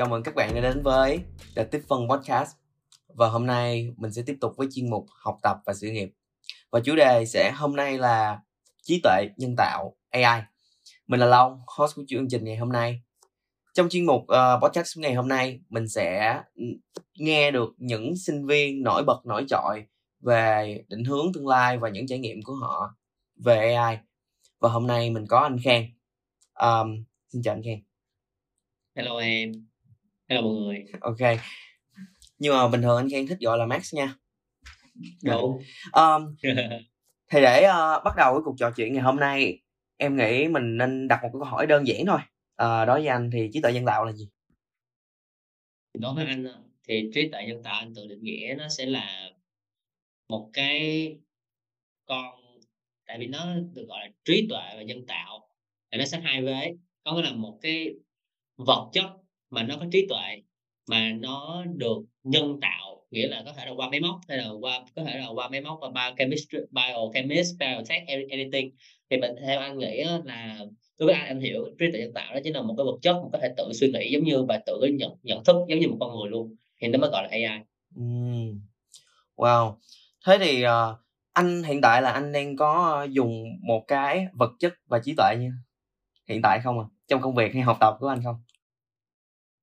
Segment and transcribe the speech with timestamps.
[0.00, 1.20] Chào mừng các bạn đã đến với
[1.56, 2.50] The Tiếp Phân Podcast.
[3.08, 6.10] Và hôm nay mình sẽ tiếp tục với chuyên mục học tập và sự nghiệp.
[6.70, 8.40] Và chủ đề sẽ hôm nay là
[8.82, 10.42] trí tuệ nhân tạo AI.
[11.06, 13.02] Mình là Long, host của chương trình ngày hôm nay.
[13.74, 16.40] Trong chuyên mục uh, podcast ngày hôm nay, mình sẽ
[17.18, 19.84] nghe được những sinh viên nổi bật nổi trội
[20.20, 22.94] về định hướng tương lai và những trải nghiệm của họ
[23.36, 23.98] về AI.
[24.60, 25.86] Và hôm nay mình có anh Khang.
[26.54, 27.80] Um, xin chào anh Khang.
[28.96, 29.69] Hello em.
[30.30, 30.84] Hello mọi người.
[31.00, 31.40] Ok.
[32.38, 34.14] Nhưng mà bình thường anh Khang thích gọi là Max nha.
[35.24, 35.58] Đúng.
[35.92, 36.36] Um,
[37.30, 39.62] thì để uh, bắt đầu cái cuộc trò chuyện ngày hôm nay,
[39.96, 42.18] em nghĩ mình nên đặt một câu hỏi đơn giản thôi.
[42.62, 44.28] Uh, đối với anh thì trí tuệ nhân tạo là gì?
[45.98, 46.46] Đối với anh
[46.88, 49.30] thì trí tuệ nhân tạo anh tự định nghĩa nó sẽ là
[50.28, 51.18] một cái
[52.06, 52.34] con
[53.06, 55.48] tại vì nó được gọi là trí tuệ và nhân tạo
[55.92, 57.94] thì nó sẽ hai vế có nghĩa là một cái
[58.56, 59.20] vật chất
[59.50, 60.42] mà nó có trí tuệ
[60.88, 64.50] mà nó được nhân tạo nghĩa là có thể là qua máy móc hay là
[64.60, 68.70] qua có thể là qua máy móc và biochemistry biochemist biotech e-, anything
[69.10, 70.58] thì mình theo anh nghĩ là
[70.98, 72.98] đối với anh anh hiểu trí tuệ nhân tạo đó chính là một cái vật
[73.02, 75.78] chất mà có thể tự suy nghĩ giống như và tự nhận nhận thức giống
[75.78, 77.60] như một con người luôn thì nó mới gọi là AI.
[79.36, 79.74] Wow.
[80.26, 80.70] Thế thì uh,
[81.32, 85.14] anh hiện tại là anh đang có ờ, dùng một cái vật chất và trí
[85.16, 85.50] tuệ như
[86.28, 88.36] hiện tại không à trong công việc hay học tập của anh không?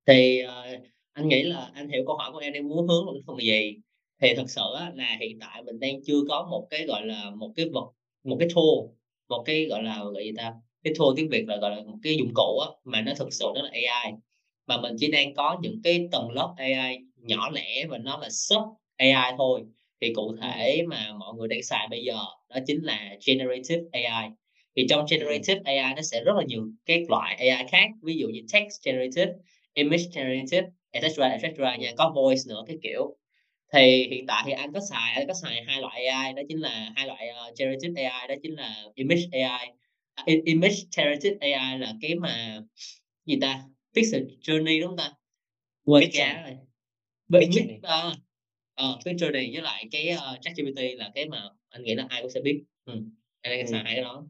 [0.08, 0.80] Thì uh,
[1.12, 3.36] anh nghĩ là anh hiểu câu hỏi của em đang muốn hướng vào cái phần
[3.40, 3.76] gì?
[4.20, 7.30] Thì thật sự á, là hiện tại mình đang chưa có một cái gọi là
[7.30, 7.92] một cái vật
[8.24, 8.96] một cái tool
[9.28, 11.98] một cái gọi là gọi gì ta cái tool tiếng việt là gọi là một
[12.02, 14.12] cái dụng cụ á, mà nó thực sự nó là AI
[14.66, 18.30] mà mình chỉ đang có những cái tầng lớp AI nhỏ lẻ và nó là
[18.30, 18.62] sub
[18.96, 19.62] AI thôi.
[20.00, 22.14] Thì cụ thể mà mọi người đang xài bây giờ
[22.48, 24.30] đó chính là generative AI
[24.76, 28.28] thì trong generative AI nó sẽ rất là nhiều các loại AI khác ví dụ
[28.28, 29.32] như text generative
[29.78, 33.16] image generative etc etc nha có voice nữa cái kiểu.
[33.72, 36.60] Thì hiện tại thì anh có xài anh có xài hai loại AI đó chính
[36.60, 39.68] là hai loại uh, generative AI đó chính là image AI
[40.20, 42.60] uh, image generative AI là cái mà
[43.26, 43.62] gì ta?
[43.94, 45.12] Pixel journey đúng không ta?
[45.84, 46.56] Quên cái
[47.76, 48.12] uh,
[48.82, 52.22] uh, pixel journey với lại cái uh, ChatGPT là cái mà anh nghĩ là ai
[52.22, 52.62] cũng sẽ biết.
[52.84, 52.92] Ừ.
[53.40, 53.70] anh đang ừ.
[53.72, 54.26] xài cái đó.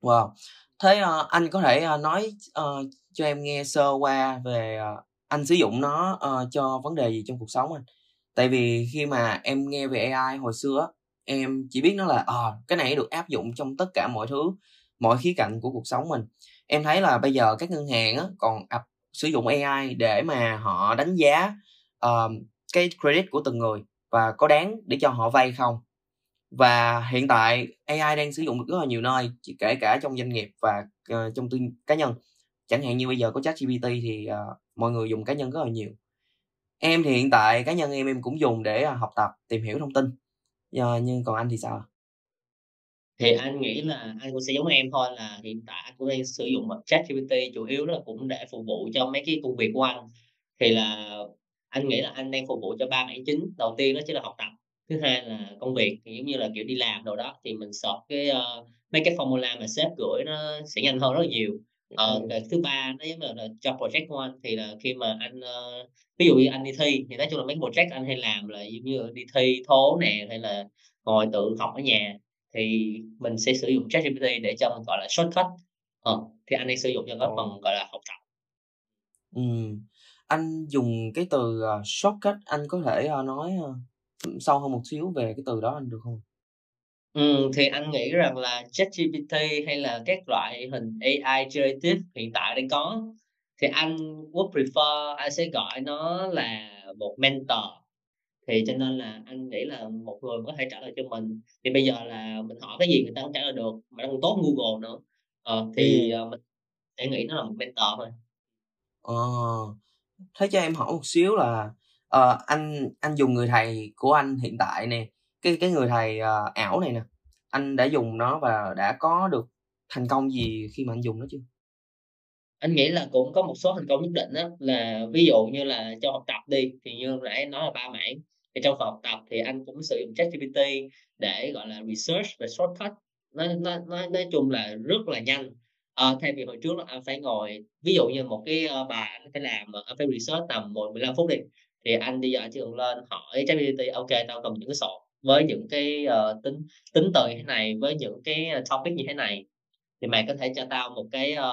[0.00, 0.32] Wow
[0.78, 5.04] thế uh, anh có thể uh, nói uh, cho em nghe sơ qua về uh,
[5.28, 7.84] anh sử dụng nó uh, cho vấn đề gì trong cuộc sống anh?
[8.34, 10.88] Tại vì khi mà em nghe về AI hồi xưa
[11.24, 14.08] em chỉ biết nó là ờ uh, cái này được áp dụng trong tất cả
[14.08, 14.42] mọi thứ
[14.98, 16.26] mọi khía cạnh của cuộc sống mình.
[16.66, 18.82] Em thấy là bây giờ các ngân hàng á, còn ập
[19.12, 21.54] sử dụng AI để mà họ đánh giá
[22.06, 22.32] uh,
[22.72, 25.78] cái credit của từng người và có đáng để cho họ vay không?
[26.58, 30.16] Và hiện tại AI đang sử dụng được rất là nhiều nơi kể cả trong
[30.16, 32.14] doanh nghiệp và uh, trong tư cá nhân.
[32.66, 35.50] Chẳng hạn như bây giờ có chat GPT thì uh, mọi người dùng cá nhân
[35.50, 35.90] rất là nhiều.
[36.78, 39.62] Em thì hiện tại cá nhân em em cũng dùng để uh, học tập tìm
[39.62, 40.04] hiểu thông tin.
[40.76, 41.84] Uh, nhưng còn anh thì sao?
[43.18, 46.08] Thì anh nghĩ là anh cũng sẽ giống em thôi là hiện tại anh cũng
[46.08, 49.40] đang sử dụng chat GPT chủ yếu là cũng để phục vụ cho mấy cái
[49.42, 50.10] công việc của anh.
[50.60, 51.18] Thì là
[51.68, 53.52] anh nghĩ là anh đang phục vụ cho ba mảng chính.
[53.58, 54.55] Đầu tiên đó chính là học tập
[54.88, 57.54] thứ hai là công việc thì giống như là kiểu đi làm đồ đó thì
[57.54, 61.20] mình search cái uh, mấy cái formula mà sếp gửi nó sẽ nhanh hơn rất
[61.20, 61.50] là nhiều.
[61.96, 64.94] Ờ, cái thứ ba nó giống như là cho project của anh thì là khi
[64.94, 67.88] mà anh uh, ví dụ như anh đi thi thì nói chung là mấy project
[67.90, 70.64] anh hay làm là giống như đi thi thố nè hay là
[71.04, 72.14] ngồi tự học ở nhà
[72.54, 75.46] thì mình sẽ sử dụng ChatGPT để cho mình gọi là shortcut.
[76.00, 78.26] Ờ, thì anh đang sử dụng cho cái phần gọi là học tập.
[79.34, 79.42] Ừ.
[80.26, 83.76] anh dùng cái từ uh, shortcut anh có thể uh, nói uh,
[84.40, 86.20] sâu hơn một xíu về cái từ đó anh được không
[87.12, 89.32] Ừm, thì anh nghĩ rằng là ChatGPT
[89.66, 93.02] hay là các loại hình AI generative hiện tại đang có,
[93.62, 93.96] thì anh
[94.32, 97.58] would prefer anh sẽ gọi nó là một mentor.
[98.48, 101.40] Thì cho nên là anh nghĩ là một người có thể trả lời cho mình,
[101.64, 104.02] thì bây giờ là mình hỏi cái gì người ta cũng trả lời được, mà
[104.04, 104.98] nó còn tốt Google nữa.
[105.42, 106.10] Ờ, thì, Ừm.
[106.10, 106.40] ờ, mình
[106.98, 108.08] sẽ nghĩ nó là một mentor thôi.
[109.02, 109.14] Ờ,
[110.34, 111.70] thế cho em hỏi một xíu là,
[112.16, 115.06] ờ, anh anh dùng người thầy của anh hiện tại nè,
[115.42, 117.00] cái cái người thầy, ờ, ảo này nè,
[117.50, 119.46] anh đã dùng nó và đã có được
[119.88, 121.38] thành công gì khi mà anh dùng nó chưa?
[122.58, 125.46] Anh nghĩ là cũng có một số thành công nhất định á, là ví dụ
[125.52, 128.14] như là trong học tập đi, thì như nãy anh nói là 3 mảng,
[128.54, 130.58] thì trong phần học tập thì anh cũng sử dụng ChatGPT
[131.18, 132.92] để, gọi là, research và shortcut,
[133.34, 135.50] nói nói nói nói chung là rất là nhanh.
[135.94, 138.84] Ờ, thay vì hồi trước là anh phải ngồi ví dụ như một cái, ờ,
[138.84, 141.36] bài anh phải làm, anh phải research tầm 10, 15 phút đi,
[141.84, 145.44] thì anh giờ chỉ cần lên hỏi ChatGPT: "Ô tao cần những cái source với
[145.44, 146.54] những cái, ờ, tính
[146.94, 149.44] tính từ như thế này, với những cái, topic như thế này,
[150.00, 151.52] thì mày có thể cho tao một cái, ơ,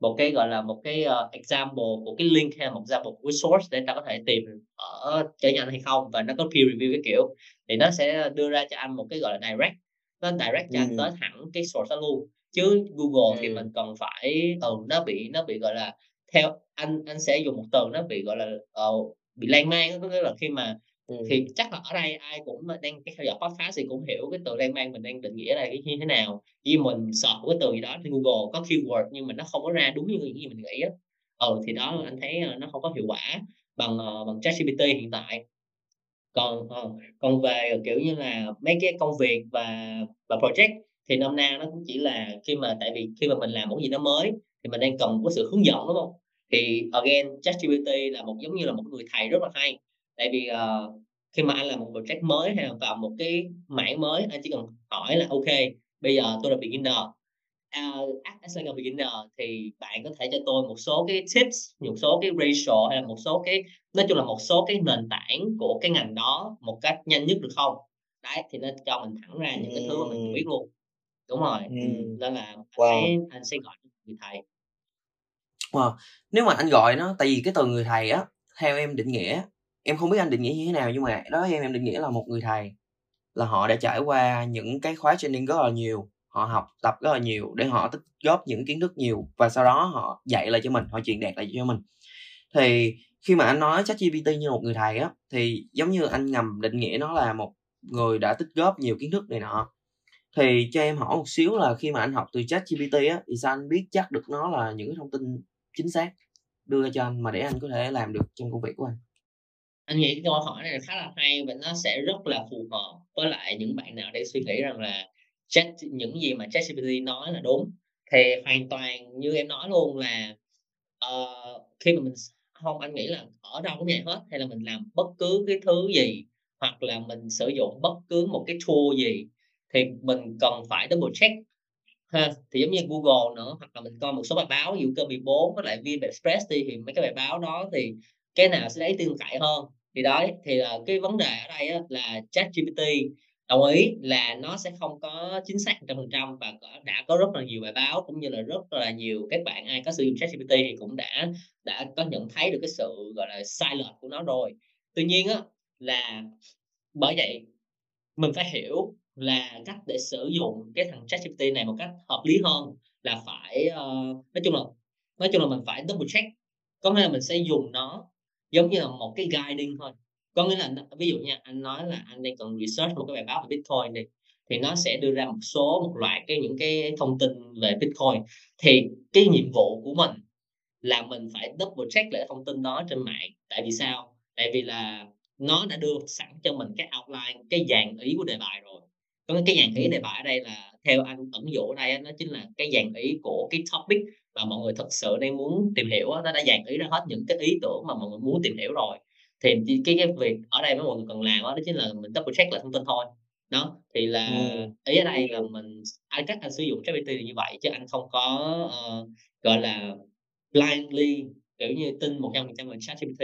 [0.00, 3.30] một cái gọi là một cái uh, example một cái link hay một example của
[3.42, 4.44] source để ta có thể tìm
[4.76, 7.34] ở cho anh hay không và nó có peer review cái kiểu
[7.68, 9.74] thì nó sẽ đưa ra cho anh một cái gọi là direct
[10.20, 10.82] nó direct cho ừ.
[10.82, 13.42] anh tới thẳng cái source đó luôn chứ Google ừ.
[13.42, 15.96] thì mình cần phải ừ, nó bị nó bị gọi là
[16.32, 18.46] theo anh anh sẽ dùng một từ nó bị gọi là
[18.88, 20.76] uh, bị lan man có nghĩa là khi mà
[21.06, 21.16] ừ.
[21.30, 24.40] thì chắc là ở đây ai cũng đang theo dõi podcast thì cũng hiểu cái
[24.44, 26.42] từ lan man mình đang định nghĩa là cái như thế nào.
[26.64, 29.62] Vì mình search cái từ gì đó trên Google có keyword nhưng mà nó không
[29.62, 30.90] có ra đúng như những gì mình nghĩ á.
[31.38, 33.40] Ừ thì đó anh thấy ờ, nó không có hiệu quả
[33.76, 35.44] bằng uh, bằng ChatGPT hiện tại.
[36.32, 39.98] Còn uh, còn về kiểu như là mấy cái công việc và
[40.28, 43.34] và project thì năm nay nó cũng chỉ là khi mà tại vì khi mà
[43.34, 44.32] mình làm một gì nó mới
[44.64, 46.12] thì mình đang cần có sự hướng dẫn đúng không
[46.52, 49.78] thì again ChatGPT là một giống như là một người thầy rất là hay.
[50.16, 51.00] Tại vì uh,
[51.32, 54.40] khi mà anh làm một project mới hay là vào một cái mảng mới anh
[54.44, 55.46] chỉ cần hỏi là ok
[56.00, 56.94] bây giờ tôi là beginner.
[57.78, 59.08] Uh, as a beginner
[59.38, 63.02] thì bạn có thể cho tôi một số cái tips một số cái ratio hay
[63.02, 63.62] là một số cái
[63.92, 67.26] nói chung là một số cái nền tảng của cái ngành đó một cách nhanh
[67.26, 67.76] nhất được không?
[68.22, 70.68] Đấy thì nó cho mình thẳng ra những cái thứ mà mình biết luôn.
[71.28, 71.60] Đúng rồi.
[71.68, 72.16] Ừ.
[72.20, 73.04] nên là wow.
[73.04, 74.42] anh, anh sẽ gọi người thầy
[75.72, 75.96] wow.
[76.32, 78.24] nếu mà anh gọi nó, tại vì cái từ người thầy á,
[78.58, 79.42] theo em định nghĩa,
[79.82, 81.84] em không biết anh định nghĩa như thế nào, nhưng mà đó em em định
[81.84, 82.72] nghĩa là một người thầy,
[83.34, 86.94] là họ đã trải qua những cái khóa training rất là nhiều, họ học tập
[87.00, 90.22] rất là nhiều để họ tích góp những kiến thức nhiều và sau đó họ
[90.26, 91.78] dạy lại cho mình, họ truyền đạt lại cho mình
[92.54, 96.30] thì khi mà anh nói ChatGPT như một người thầy á, thì giống như anh
[96.30, 97.52] ngầm định nghĩa nó là một
[97.82, 99.70] người đã tích góp nhiều kiến thức này nọ
[100.36, 103.22] thì cho em hỏi một xíu là khi mà anh học từ chat GPT á,
[103.28, 105.42] thì sao anh biết chắc được nó là những cái thông tin
[105.76, 106.12] chính xác
[106.64, 108.84] đưa ra cho anh mà để anh có thể làm được trong công việc của
[108.84, 108.96] anh.
[109.84, 112.66] Anh nghĩ cái câu hỏi này khá là hay và nó sẽ rất là phù
[112.70, 115.08] hợp với lại những bạn nào đang suy nghĩ rằng là
[115.48, 117.72] chat những gì mà ChatGPT nói là đúng.
[118.12, 120.36] Thì hoàn toàn như em nói luôn là
[121.06, 122.14] uh, khi mà mình
[122.52, 124.22] không anh nghĩ là ở đâu cũng vậy hết.
[124.30, 126.24] Hay là mình làm bất cứ cái thứ gì
[126.60, 129.28] hoặc là mình sử dụng bất cứ một cái tool gì
[129.74, 131.34] thì mình cần phải double check
[132.12, 134.82] ha thì giống như Google nữa hoặc là mình coi một số bài báo ví
[134.82, 137.94] dụ cơ 14 với lại viên Express đi thì mấy cái bài báo đó thì
[138.34, 139.64] cái nào sẽ lấy tin cậy hơn?
[139.94, 142.82] Thì đấy thì là cái vấn đề ở đây á, là chat GPT
[143.48, 146.52] đồng ý là nó sẽ không có chính xác trăm phần trăm và
[146.84, 149.66] đã có rất là nhiều bài báo cũng như là rất là nhiều các bạn
[149.66, 151.28] ai có sử dụng chat GPT thì cũng đã
[151.64, 154.52] đã có nhận thấy được cái sự gọi là sai lệch của nó rồi.
[154.94, 155.42] Tuy nhiên á
[155.78, 156.22] là
[156.94, 157.46] bởi vậy
[158.16, 162.22] mình phải hiểu là cách để sử dụng cái thằng ChatGPT này một cách hợp
[162.24, 164.60] lý hơn là phải uh, nói chung là
[165.18, 166.26] nói chung là mình phải double check.
[166.80, 168.10] Có nghĩa là mình sẽ dùng nó
[168.50, 169.92] giống như là một cái guiding thôi.
[170.34, 173.14] Có nghĩa là ví dụ nha anh nói là anh đang cần research một cái
[173.14, 174.02] bài báo về Bitcoin đi
[174.50, 177.30] thì nó sẽ đưa ra một số một loại cái những cái thông tin
[177.62, 178.22] về Bitcoin.
[178.58, 180.10] Thì cái nhiệm vụ của mình
[180.80, 183.30] là mình phải double check lại thông tin đó trên mạng.
[183.48, 184.16] Tại vì sao?
[184.36, 185.06] Tại vì là
[185.38, 188.80] nó đã đưa sẵn cho mình cái outline cái dàn ý của đề bài rồi
[189.34, 191.98] có cái dàn ý đề bài ở đây là theo anh ẩn dụ ở đây
[191.98, 193.98] nó chính là cái dàn ý của cái topic
[194.34, 197.04] mà mọi người thật sự đang muốn tìm hiểu nó đã dàn ý ra hết
[197.08, 198.98] những cái ý tưởng mà mọi người muốn tìm hiểu rồi.
[199.42, 199.54] Thì
[199.84, 202.34] cái cái việc ở đây mọi người cần làm đó, đó chính là mình double
[202.36, 203.04] check lại thông tin thôi.
[203.50, 204.92] Đó thì là ừ.
[204.92, 207.70] ý ở đây là mình anh cách anh sử dụng ChatGPT là như vậy chứ
[207.72, 209.08] anh không có uh,
[209.42, 209.94] gọi là
[210.52, 211.24] blindly
[211.58, 213.20] kiểu như tin một trăm phần trăm vào ChatGPT.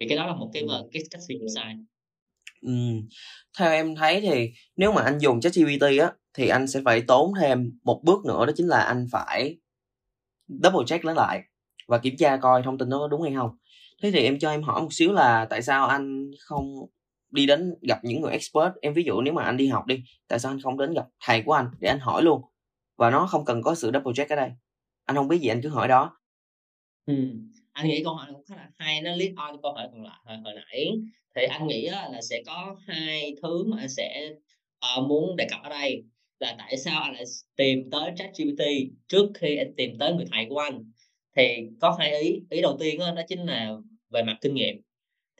[0.00, 0.88] Thì cái đó là một cái ừ.
[0.92, 1.74] cái cách sử dụng sai
[2.62, 2.72] ừ.
[3.58, 7.32] theo em thấy thì nếu mà anh dùng ChatGPT á thì anh sẽ phải tốn
[7.40, 9.58] thêm một bước nữa đó chính là anh phải
[10.48, 11.42] double check nó lại
[11.88, 13.50] và kiểm tra coi thông tin nó có đúng hay không.
[14.02, 16.74] Thế thì em cho em hỏi một xíu là tại sao anh không
[17.30, 18.72] đi đến gặp những người expert?
[18.82, 21.06] Em ví dụ nếu mà anh đi học đi tại sao anh không đến gặp
[21.24, 22.42] thầy của anh để anh hỏi luôn?
[22.96, 24.50] Và nó không cần có sự double check ở đây.
[25.04, 26.18] Anh không biết gì anh cứ hỏi đó.
[27.06, 27.14] Ừ
[27.78, 30.18] anh nghĩ câu hỏi cũng khá là hay nó lead on câu hỏi còn lại
[30.24, 30.92] hồi, hồi nãy
[31.38, 34.30] thì anh nghĩ là sẽ có hai thứ mà anh sẽ
[34.98, 36.04] uh, muốn đề cập ở đây.
[36.40, 37.24] Là tại sao anh lại
[37.56, 38.62] tìm tới ChatGPT
[39.08, 40.92] trước khi anh tìm tới người thầy của anh?
[41.36, 42.40] Thì có hai ý.
[42.50, 43.72] Ý đầu tiên đó, đó chính là
[44.10, 44.80] về mặt kinh nghiệm.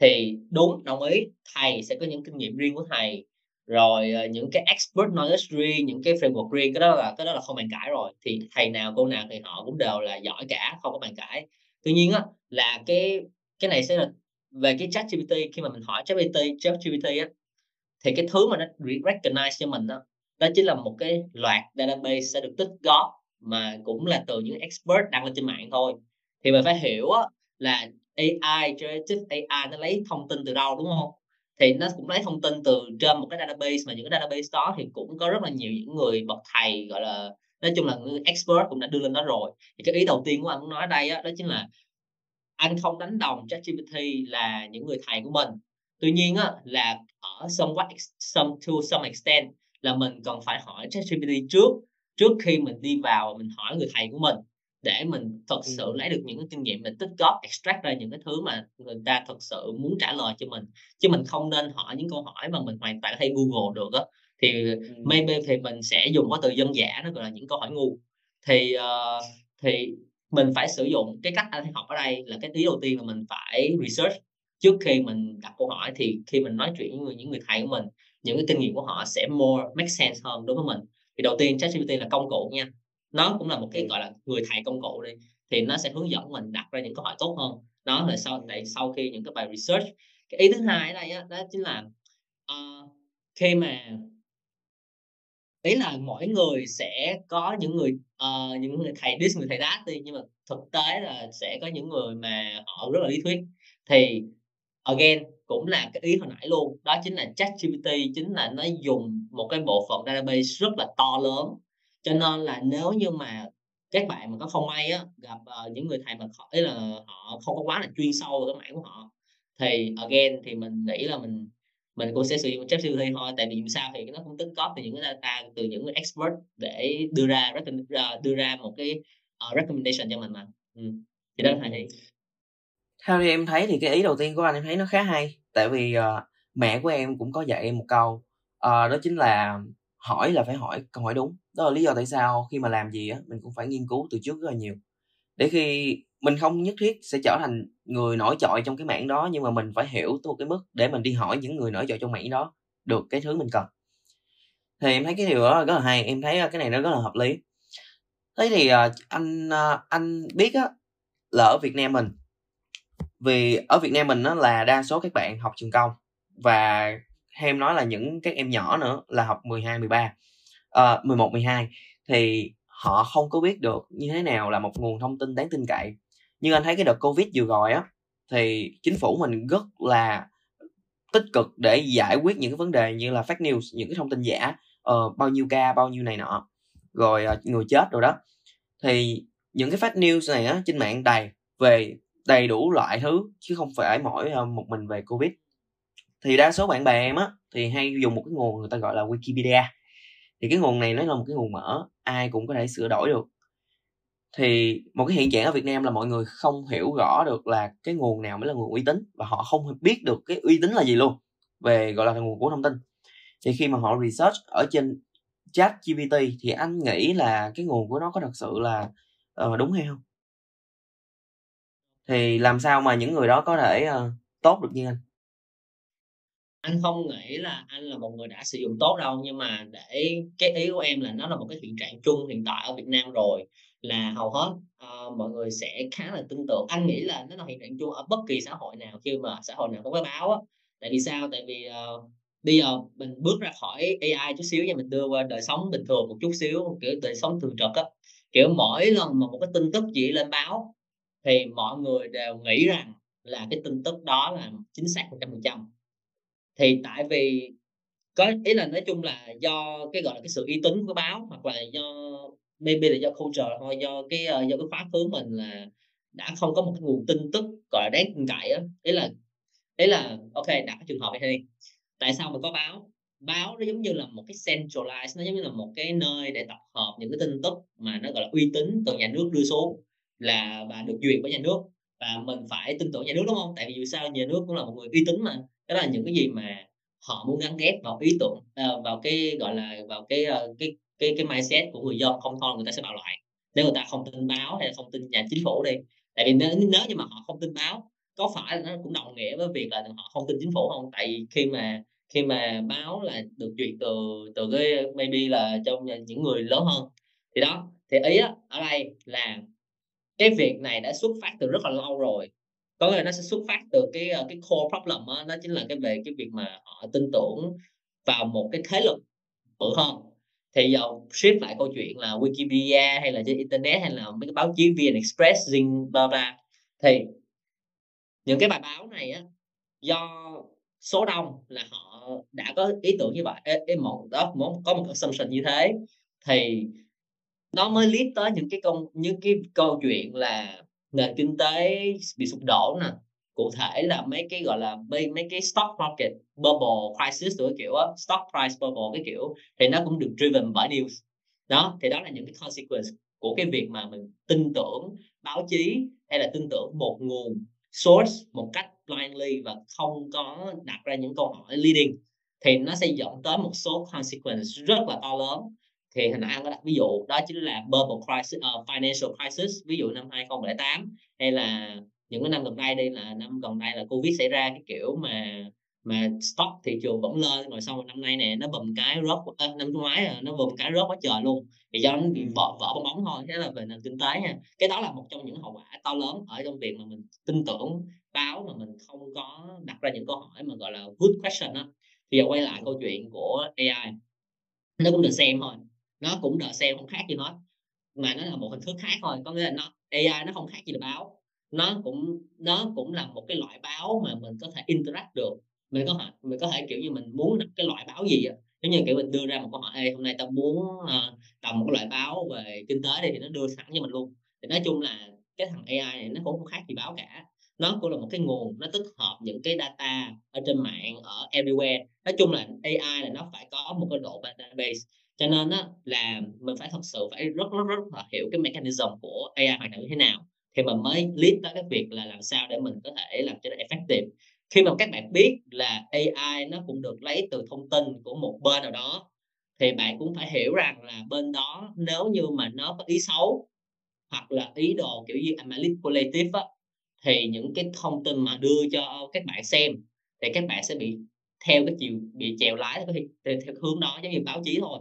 [0.01, 3.27] Thì đúng đồng ý thầy sẽ có những kinh nghiệm riêng của thầy.
[3.67, 7.27] Rồi ờ, những cái expert knowledge riêng những cái framework riêng cái đó là cái
[7.27, 8.13] đó là không bàn cãi rồi.
[8.25, 11.15] Thì thầy nào cô nào thì họ cũng đều là giỏi cả không có bàn
[11.17, 11.47] cãi.
[11.83, 13.21] Tuy nhiên á là cái
[13.59, 14.11] cái này sẽ là
[14.51, 17.29] về cái chat GPT khi mà mình hỏi chat GPT chat GPT á
[18.05, 20.03] thì cái thứ mà nó recognize cho mình đó
[20.39, 24.41] đó chính là một cái loạt database sẽ được tích góp mà cũng là từ
[24.41, 25.95] những expert đăng lên trên mạng thôi.
[26.45, 27.23] Thì mình phải hiểu á,
[27.59, 31.11] là AI generative AI nó lấy thông tin từ đâu đúng không?
[31.61, 34.49] Thì nó cũng lấy thông tin từ trên một cái database mà những cái database
[34.53, 37.31] đó thì cũng có rất là nhiều những người bậc thầy gọi là
[37.63, 39.53] nói chung là người expert cũng đã đưa lên đó rồi.
[39.79, 41.69] Thì cái ý đầu tiên của anh muốn nói ở đây á đó chính là
[42.59, 43.95] anh không đánh đồng ChatGPT
[44.29, 45.49] là những người thầy của mình
[46.01, 47.89] tuy nhiên á là ở somewhat
[48.19, 49.51] some to some extent
[49.81, 51.71] là mình cần phải hỏi ChatGPT trước
[52.17, 54.37] trước khi mình đi vào mình hỏi người thầy của mình
[54.83, 55.93] để mình thật sự ừ.
[55.95, 58.67] lấy được những cái kinh nghiệm mình tích góp extract ra những cái thứ mà
[58.79, 60.65] người ta thật sự muốn trả lời cho mình
[60.99, 63.75] chứ mình không nên hỏi những câu hỏi mà mình hoàn toàn có thể google
[63.75, 64.05] được á
[64.43, 64.95] thì ừ.
[65.05, 67.71] maybe thì mình sẽ dùng cái từ dân giả nó gọi là những câu hỏi
[67.71, 67.99] ngu
[68.47, 69.25] thì uh,
[69.63, 69.95] thì
[70.31, 72.99] mình phải sử dụng cái cách anh học ở đây là cái ý đầu tiên
[72.99, 74.17] là mình phải research.
[74.59, 77.41] Trước khi mình đặt câu hỏi thì khi mình nói chuyện với người, những người
[77.49, 77.85] thầy của mình
[78.23, 80.81] những cái kinh nghiệm của họ sẽ more make sense hơn đối với mình.
[81.17, 82.69] Thì đầu tiên ChatGPT là công cụ nha.
[83.13, 85.13] Nó cũng là một cái gọi là người thầy công cụ đi
[85.51, 87.53] thì nó sẽ hướng dẫn mình đặt ra những câu hỏi tốt hơn.
[87.85, 89.87] Đó là sau tại sau khi những cái bài research.
[90.29, 91.85] Cái ý thứ hai ở đây đó, đó chính là
[92.53, 92.91] uh,
[93.35, 93.99] khi mà
[95.69, 99.59] ý là mỗi người sẽ có những người uh, những người thầy dis người thầy
[99.59, 100.21] đát đi nhưng mà
[100.51, 103.41] thực tế là sẽ có những người mà họ rất là lý thuyết.
[103.91, 104.23] Thì
[104.83, 108.51] again cũng là cái ý hồi nãy luôn đó chính là chat GPT chính là
[108.55, 111.47] nó dùng một cái bộ phận database rất là to lớn.
[112.03, 113.47] Cho nên là nếu như mà
[113.91, 116.61] các bạn mà có không may á gặp uh, những người thầy mà họ ý
[116.61, 116.75] là
[117.07, 119.11] họ không có quá là chuyên sâu vào cái mảng của họ
[119.59, 121.49] thì again thì mình nghĩ là mình
[121.99, 124.37] mình cũng sẽ sử dụng chat GPT thôi tại vì dù sao thì nó cũng
[124.39, 127.53] tích góp từ những cái data từ những cái expert để đưa ra
[127.95, 129.01] ờ, đưa ra một cái
[129.49, 130.47] uh, recommendation cho mình mà.
[130.75, 130.83] Ừ.
[131.39, 131.89] thì đó là thầy
[133.07, 135.03] theo như em thấy thì cái ý đầu tiên của anh em thấy nó khá
[135.03, 136.03] hay tại vì uh,
[136.55, 138.23] mẹ của em cũng có dạy em một câu uh,
[138.63, 139.61] đó chính là
[139.97, 141.37] hỏi là phải hỏi câu hỏi đúng.
[141.57, 143.87] Đó là lý do tại sao khi mà làm gì á mình cũng phải nghiên
[143.89, 144.75] cứu từ trước rất là nhiều
[145.39, 149.09] để khi mình không nhất thiết sẽ trở thành người nổi trội trong cái mảng
[149.09, 151.57] đó nhưng mà mình phải hiểu tới một cái mức để mình đi hỏi những
[151.57, 152.55] người nổi trội trong mảng đó
[152.85, 153.65] được cái thứ mình cần.
[154.81, 156.81] Thì em thấy cái điều đó rất là hay em thấy ờ, cái này nó
[156.81, 157.39] rất là hợp lý.
[158.39, 160.69] Thế thì ờ, anh ờ, anh biết á
[161.31, 162.13] là ở Việt Nam mình
[163.21, 165.91] vì ở Việt Nam mình nó là đa số các bạn học trường công
[166.37, 166.93] và
[167.41, 170.13] em nói là những các em nhỏ nữa là học 12 13
[170.79, 171.69] uh, 11 12
[172.09, 172.53] thì
[172.85, 175.67] họ không có biết được như thế nào là một nguồn thông tin đáng tin
[175.69, 175.95] cậy.
[176.41, 177.85] Nhưng anh thấy cái đợt covid vừa rồi á
[178.31, 180.27] thì chính phủ mình rất là
[181.13, 183.95] tích cực để giải quyết những cái vấn đề như là fake news những cái
[183.95, 184.55] thông tin giả
[184.91, 186.49] uh, bao nhiêu ca bao nhiêu này nọ
[186.93, 188.15] rồi uh, người chết rồi đó.
[188.83, 193.23] Thì những cái fake news này á trên mạng đầy về đầy đủ loại thứ
[193.39, 195.31] chứ không phải mỗi uh, một mình về covid.
[196.25, 198.77] Thì đa số bạn bè em á thì hay dùng một cái nguồn người ta
[198.77, 199.63] gọi là wikipedia
[200.43, 202.89] thì cái nguồn này nó là một cái nguồn mở ai cũng có thể sửa
[202.89, 203.27] đổi được.
[204.37, 207.47] Thì một cái hiện trạng ở Việt Nam là mọi người không hiểu rõ được
[207.47, 210.41] là cái nguồn nào mới là nguồn uy tín và họ không biết được cái
[210.43, 211.19] uy tín là gì luôn
[211.61, 212.73] về gọi là nguồn của thông tin.
[213.45, 215.01] Thì khi mà họ research ở trên
[215.53, 218.91] chat GPT thì anh nghĩ là cái nguồn của nó có thật sự là
[219.47, 220.03] uh, đúng hay không?
[222.09, 224.97] Thì làm sao mà những người đó có thể uh, tốt được như anh?
[226.61, 229.67] Anh không nghĩ là anh là một người đã sử dụng tốt đâu nhưng mà
[229.71, 232.65] để cái ý của em là nó là một cái hiện trạng chung hiện tại
[232.67, 233.47] ở Việt Nam rồi
[233.83, 236.67] là hầu hết uh, mọi người sẽ khá là tin tưởng.
[236.69, 239.19] Anh nghĩ là nó là hiện trạng chung ở bất kỳ xã hội nào khi
[239.19, 240.39] mà xã hội nào có cái báo á.
[240.81, 241.29] Tại vì sao?
[241.33, 242.11] Tại vì uh,
[242.43, 245.71] bây giờ mình bước ra khỏi AI chút xíu và mình đưa qua đời sống
[245.71, 247.83] bình thường một chút xíu kiểu đời sống thường trực á.
[248.33, 250.75] Kiểu mỗi lần mà một cái tin tức gì lên báo
[251.25, 255.19] thì mọi người đều nghĩ rằng là cái tin tức đó là chính xác một
[255.21, 255.73] trăm phần trăm
[256.59, 257.51] thì tại vì
[258.15, 260.95] có, ý là nói chung là do cái, gọi là, cái sự uy tín của
[260.95, 261.83] báo hoặc là do,
[262.61, 265.67] maybe là do culture thôi, do cái ờ, do cái khóa khứ mình là
[266.13, 268.63] đã không có một cái nguồn tin tức, gọi là, đáng tin cậy á.
[268.83, 269.11] Ý là
[269.77, 271.45] ý là, ok, đặt cái trường hợp này đi.
[271.99, 272.93] Tại sao mà có báo?
[273.21, 276.31] Báo nó giống như là một cái centralized, nó giống như là một cái nơi
[276.33, 279.09] để tập hợp những cái tin tức mà nó, gọi là, uy tín từ nhà
[279.15, 279.83] nước đưa xuống
[280.19, 281.59] là và được duyệt bởi nhà nước
[282.01, 283.55] và mình phải tin tưởng nhà nước, đúng không?
[283.57, 285.37] Tại vì dù sao nhà nước cũng là một người uy tín mà
[285.69, 286.67] đó là những cái gì mà
[287.09, 290.55] họ muốn gắn ghép vào ý tưởng à, vào cái gọi là vào cái ờ,
[290.59, 293.17] cái cái cái mindset của người dân không thôi người ta sẽ bạo loạn.
[293.55, 295.73] Nếu người ta không tin báo hay là không tin nhà chính phủ đi
[296.15, 298.93] tại vì nếu, nếu như mà họ không tin báo có phải là nó cũng
[298.93, 300.91] đồng nghĩa với việc là họ không tin chính phủ không?
[300.93, 303.87] Tại vì khi mà khi mà báo là được duyệt từ
[304.35, 306.89] từ cái maybe là trong những người lớn hơn.
[307.35, 309.43] Thì đó thì ý đó, ở đây là
[310.19, 312.31] cái việc này đã xuất phát từ rất là lâu rồi
[312.79, 315.35] có nghĩa là nó sẽ xuất phát từ cái ờ, cái core problem đó, đó
[315.43, 317.57] chính là cái về cái việc mà họ tin tưởng
[318.07, 318.99] vào một cái thế lực
[319.59, 319.97] bự hơn.
[320.55, 320.81] Thì giờ
[321.11, 324.53] shift lại câu chuyện là Wikipedia hay là trên internet hay là mấy cái báo
[324.57, 326.39] chí VN Express Zing bla bla.
[326.83, 327.01] Thì
[328.25, 329.23] những cái bài báo này á
[329.81, 330.09] do
[330.81, 333.41] số đông là họ đã có ý tưởng như vậy.
[333.45, 335.73] Ê, ê, một đó muốn có một assumption như thế.
[336.27, 336.67] Thì
[337.53, 341.79] nó mới lead tới những cái công những cái câu chuyện là nền kinh tế
[342.19, 342.87] bị sụp đổ nè.
[343.35, 347.55] Cụ thể là mấy cái gọi là mấy mấy cái stock market bubble crisis rồi
[347.59, 351.03] kiểu á stock price bubble cái kiểu thì nó cũng được driven bởi news.
[351.49, 355.47] Đó thì đó là những cái consequence của cái việc mà mình tin tưởng báo
[355.49, 360.81] chí hay là tin tưởng một nguồn source một cách blindly và không có đặt
[360.85, 361.99] ra những câu hỏi leading
[362.45, 365.55] thì nó sẽ dẫn tới một số consequence rất là to lớn
[365.99, 369.15] thì hồi nãy anh có đặt ví dụ đó chính là bubble crisis uh, financial
[369.17, 371.77] crisis ví dụ năm 2008 hay là
[372.09, 374.63] những cái năm gần đây đây là năm gần đây là covid xảy ra cái
[374.67, 375.45] kiểu mà
[375.85, 379.19] mà stock thị trường vẫn lên rồi sau năm nay nè nó bầm cái rớt
[379.39, 381.47] à, năm ngoái à, nó bầm cái rớt quá trời luôn.
[381.73, 384.21] Thì do nó bị vỡ vỡ bong bóng thôi thế là về nền kinh tế
[384.21, 384.39] nha.
[384.59, 387.03] Cái đó là một trong những hậu quả to lớn ở trong việc mà mình
[387.27, 390.85] tin tưởng báo mà mình không có đặt ra những câu hỏi mà gọi là
[390.99, 391.67] good question á.
[392.11, 393.93] Thì giờ quay lại câu chuyện của AI
[394.79, 395.55] nó cũng được xem thôi
[396.01, 397.35] nó cũng đợi xem không khác gì hết
[397.95, 399.17] mà nó là một hình thức khác thôi.
[399.25, 401.21] Có nghĩa là nó AI nó không khác gì là báo.
[401.51, 405.31] Nó cũng nó cũng là một cái loại báo mà mình có thể interact được.
[405.71, 408.35] Mình có thể mình có thể kiểu như mình muốn cái loại báo gì á.
[408.63, 411.09] Giống như kiểu mình đưa ra một câu hỏi Ê, hôm nay tao muốn ờ,
[411.15, 413.81] uh, đọc một cái loại báo về kinh tế đi thì nó đưa sẵn cho
[413.83, 414.15] mình luôn.
[414.43, 417.25] Thì nói chung là cái thằng AI này nó cũng không khác gì báo cả.
[417.59, 420.97] Nó cũng là một cái nguồn nó tích hợp những cái data ở trên mạng
[421.03, 421.85] ở everywhere.
[422.05, 424.81] Nói chung là AI là nó phải có một cái độ database
[425.19, 428.39] cho nên á, là mình phải thật sự phải rất rất rất là hiểu cái
[428.41, 430.27] mechanism của AI hoạt động như thế nào.
[430.57, 433.37] Thì mình mới lead tới cái việc là làm sao để mình có thể làm
[433.43, 434.09] cho nó effective.
[434.51, 438.15] Khi mà các bạn biết là AI nó cũng được lấy từ thông tin của
[438.15, 439.11] một bên nào đó
[439.61, 443.01] thì bạn cũng phải hiểu rằng là bên đó nếu như mà nó có ý
[443.01, 443.49] xấu
[444.11, 446.41] hoặc là ý đồ kiểu như manipulative á,
[447.05, 449.73] thì những cái thông tin mà đưa cho các bạn xem
[450.23, 450.97] thì các bạn sẽ bị
[451.47, 452.95] theo cái chiều bị chèo lái theo,
[453.25, 454.81] theo, theo hướng đó giống như báo chí thôi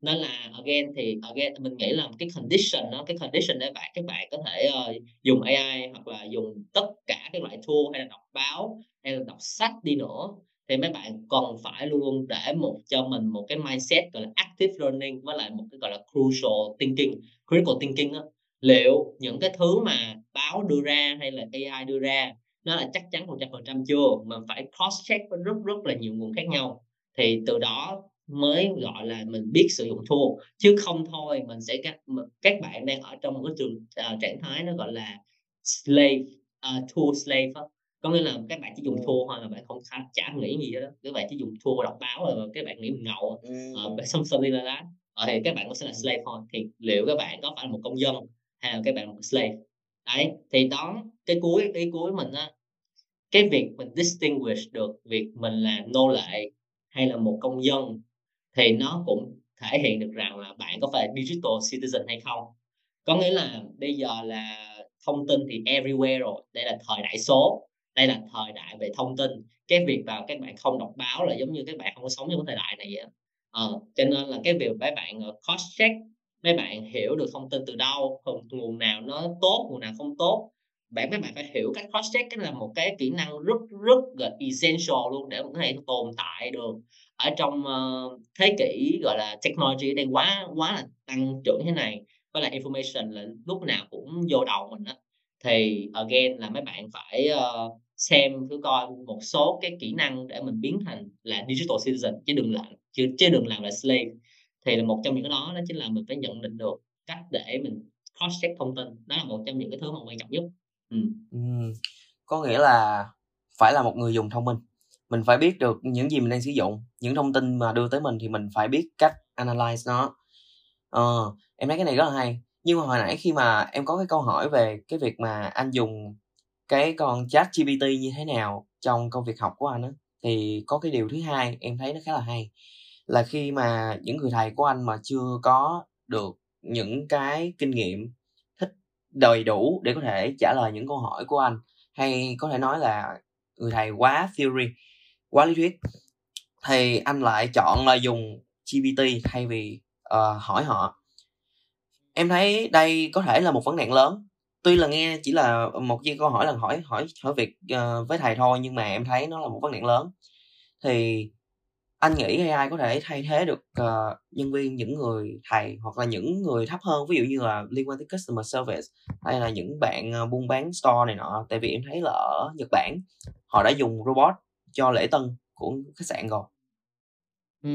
[0.00, 3.90] nên là again thì again mình nghĩ là cái condition nó cái condition để bạn
[3.94, 7.92] các bạn có thể uh, dùng AI hoặc là dùng tất cả các loại tool
[7.92, 10.28] hay là đọc báo hay là đọc sách đi nữa
[10.68, 14.22] thì mấy bạn cần phải luôn luôn để một cho mình một cái mindset gọi
[14.22, 18.24] là active learning với lại một cái gọi là crucial thinking critical thinking đó.
[18.60, 22.32] liệu những cái thứ mà báo đưa ra hay là AI đưa ra
[22.64, 25.56] nó là chắc chắn một trăm phần trăm chưa mà phải cross check với rất
[25.64, 26.84] rất là nhiều nguồn khác nhau
[27.16, 30.46] thì từ đó mới gọi là mình biết sử dụng tool.
[30.58, 32.00] Chứ không thôi mình sẽ các
[32.42, 35.18] các bạn đang ở trong một cái trường uh, trạng thái nó gọi là
[35.64, 36.20] slave
[36.68, 37.68] uh, tool slave đó.
[38.00, 40.72] có nghĩa là các bạn chỉ dùng tool thôi mà bạn không chả nghĩ gì
[40.72, 43.42] đó các bạn chỉ dùng tool đọc báo rồi các bạn nghĩ mình ngầu
[43.96, 44.80] uh, xong xong đi là đó
[45.14, 46.40] ờ, thì các bạn cũng sẽ là slave thôi.
[46.52, 48.14] Thì liệu các bạn có phải là một công dân
[48.58, 49.56] hay là các bạn là một slave?
[50.06, 52.50] Đấy thì đó cái cuối cái cuối mình á
[53.30, 56.50] cái việc mình distinguish được việc mình là nô lệ
[56.88, 58.00] hay là một công dân
[58.58, 62.44] thì nó cũng thể hiện được rằng là bạn có phải digital citizen hay không.
[63.04, 64.68] Có nghĩa là bây giờ là
[65.06, 68.90] thông tin thì everywhere rồi đây là thời đại số đây là thời đại về
[68.96, 69.30] thông tin.
[69.68, 72.08] Cái việc vào các bạn không đọc báo là giống như các bạn không có
[72.08, 73.04] sống trong thời đại này vậy
[73.50, 75.94] ờ, cho nên là cái việc mấy bạn ờ, cross check
[76.42, 80.16] mấy bạn hiểu được thông tin từ đâu nguồn nào nó tốt nguồn nào không
[80.18, 80.50] tốt
[80.90, 83.56] bạn các bạn phải hiểu cách cross check cái là một cái kỹ năng rất
[83.86, 86.72] rất là essential luôn để có thể tồn tại được
[87.18, 91.72] ở trong uh, thế kỷ gọi là technology đang quá quá là tăng trưởng thế
[91.72, 92.02] này
[92.32, 94.94] với lại information là lúc nào cũng vô đầu mình á
[95.44, 100.26] thì again là mấy bạn phải uh, xem thử coi một số cái kỹ năng
[100.26, 103.70] để mình biến thành là digital citizen chứ đừng làm chứ, chứ đừng làm là
[103.70, 104.10] slave
[104.66, 106.82] thì là một trong những cái đó đó chính là mình phải nhận định được
[107.06, 109.98] cách để mình cross check thông tin đó là một trong những cái thứ mà
[110.06, 110.44] quan trọng nhất
[110.90, 110.96] ừ.
[111.30, 111.38] Ừ.
[112.26, 113.06] có nghĩa là
[113.58, 114.56] phải là một người dùng thông minh
[115.10, 117.88] mình phải biết được những gì mình đang sử dụng những thông tin mà đưa
[117.88, 120.16] tới mình thì mình phải biết cách analyze nó.
[120.90, 122.42] Ờ, em thấy cái này rất là hay.
[122.64, 125.42] Nhưng mà hồi nãy khi mà em có cái câu hỏi về cái việc mà
[125.42, 126.16] anh dùng
[126.68, 129.88] cái con chat GPT như thế nào trong công việc học của anh á
[130.24, 132.50] thì có cái điều thứ hai em thấy nó khá là hay
[133.06, 137.70] là khi mà những người thầy của anh mà chưa có được những cái kinh
[137.70, 138.12] nghiệm
[138.60, 138.70] thích
[139.10, 141.58] đầy đủ để có thể trả lời những câu hỏi của anh
[141.94, 143.18] hay có thể nói là
[143.56, 144.66] người thầy quá theory
[145.30, 145.76] quá lý thuyết.
[146.66, 148.40] Thì anh lại chọn là dùng
[148.72, 149.80] GPT thay vì
[150.14, 151.02] uh, hỏi họ.
[152.14, 154.26] Em thấy đây có thể là một vấn nạn lớn.
[154.62, 158.08] Tuy là nghe chỉ là một cái câu hỏi là hỏi hỏi hỏi việc uh,
[158.08, 160.10] với thầy thôi nhưng mà em thấy nó là một vấn nạn lớn.
[160.84, 161.30] Thì
[161.98, 165.98] anh nghĩ AI có thể thay thế được uh, nhân viên những người thầy hoặc
[165.98, 168.86] là những người thấp hơn ví dụ như là liên quan tới customer service
[169.22, 171.46] hay là những bạn uh, buôn bán store này nọ.
[171.48, 173.00] Tại vì em thấy là ở Nhật Bản
[173.46, 174.34] họ đã dùng robot
[174.78, 175.22] cho lễ tân
[175.54, 176.44] của khách sạn rồi
[177.62, 177.70] ừ.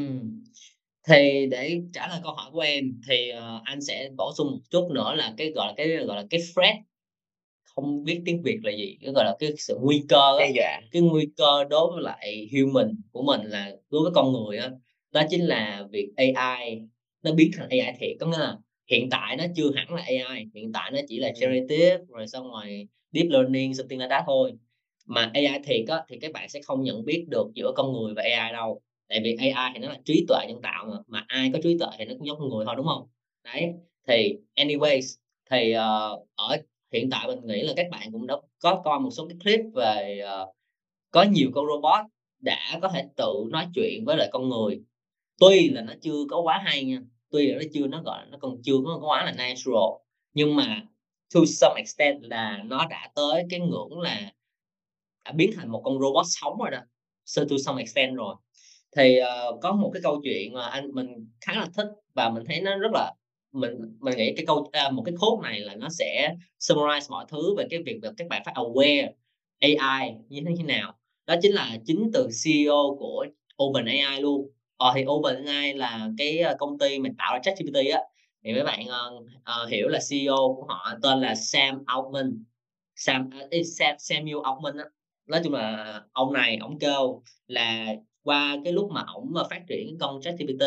[1.08, 4.60] Thì để trả lời câu hỏi của em thì, ờ, anh sẽ bổ sung một
[4.70, 6.76] chút nữa là cái, gọi là, cái, gọi là, cái threat,
[7.76, 10.82] không biết tiếng Việt là gì, cái, gọi là, cái sự nguy cơ Đe dọa.
[10.92, 14.72] cái nguy cơ đối với lại human của mình là đối với con người á,
[15.12, 16.80] đó chính là việc AI
[17.24, 18.18] nó biến thành AI thiệt.
[18.20, 18.58] Có nghĩa là
[18.92, 22.52] hiện tại nó chưa hẳn là AI, hiện tại nó chỉ là generative rồi xong
[22.52, 24.54] rồi deep learning, something like that thôi.
[25.06, 28.14] Mà AI thiệt á, thì các bạn sẽ không nhận biết được giữa con người
[28.14, 28.82] và AI đâu.
[29.10, 31.78] Tại vì AI thì nó là trí tuệ nhân tạo mà, mà ai có trí
[31.80, 33.08] tuệ thì nó cũng giống con người thôi, đúng không?
[33.44, 33.74] Đấy,
[34.08, 35.18] thì anyways,
[35.52, 36.58] thì, uh, ở
[36.94, 39.60] hiện tại mình nghĩ là các bạn cũng đã có coi một số cái clip
[39.74, 40.56] về, uh,
[41.12, 42.06] có nhiều con robot
[42.40, 44.82] đã có thể tự nói chuyện với lại con người.
[45.40, 47.00] Tuy là nó chưa có quá hay nha,
[47.32, 50.02] tuy là nó chưa nó, gọi là, nó còn chưa có quá là natural,
[50.34, 50.82] nhưng mà
[51.36, 54.32] to some extent là nó đã tới cái ngưỡng là
[55.26, 56.80] đã biến thành một con robot sống rồi đó,
[57.26, 58.36] so to some extent rồi.
[58.98, 61.08] Thì, uh, có một cái câu chuyện mà anh mình
[61.42, 63.14] khá là thích và mình thấy nó rất là
[63.52, 67.26] mình mình nghĩ cái câu a, một cái khốt này là nó sẽ summarize mọi
[67.30, 69.10] thứ về cái việc về các bạn phải aware
[69.60, 70.94] AI như thế nào.
[71.28, 73.26] Đó chính là chính từ CEO của
[73.64, 74.50] OpenAI luôn.
[74.78, 78.00] Ờ, thì OpenAI là cái, ờ, công ty mình tạo ra ChatGPT á,
[78.44, 78.80] thì mấy bạn,
[79.64, 82.44] uh, hiểu là CEO của họ tên là Sam Altman,
[82.96, 84.86] Sam, uh, Sam Samuel Altman á.
[85.28, 87.88] Nói chung là ông này ông kêu là
[88.24, 90.60] qua cái lúc mà ổng, mà phát triển cái con ChatGPT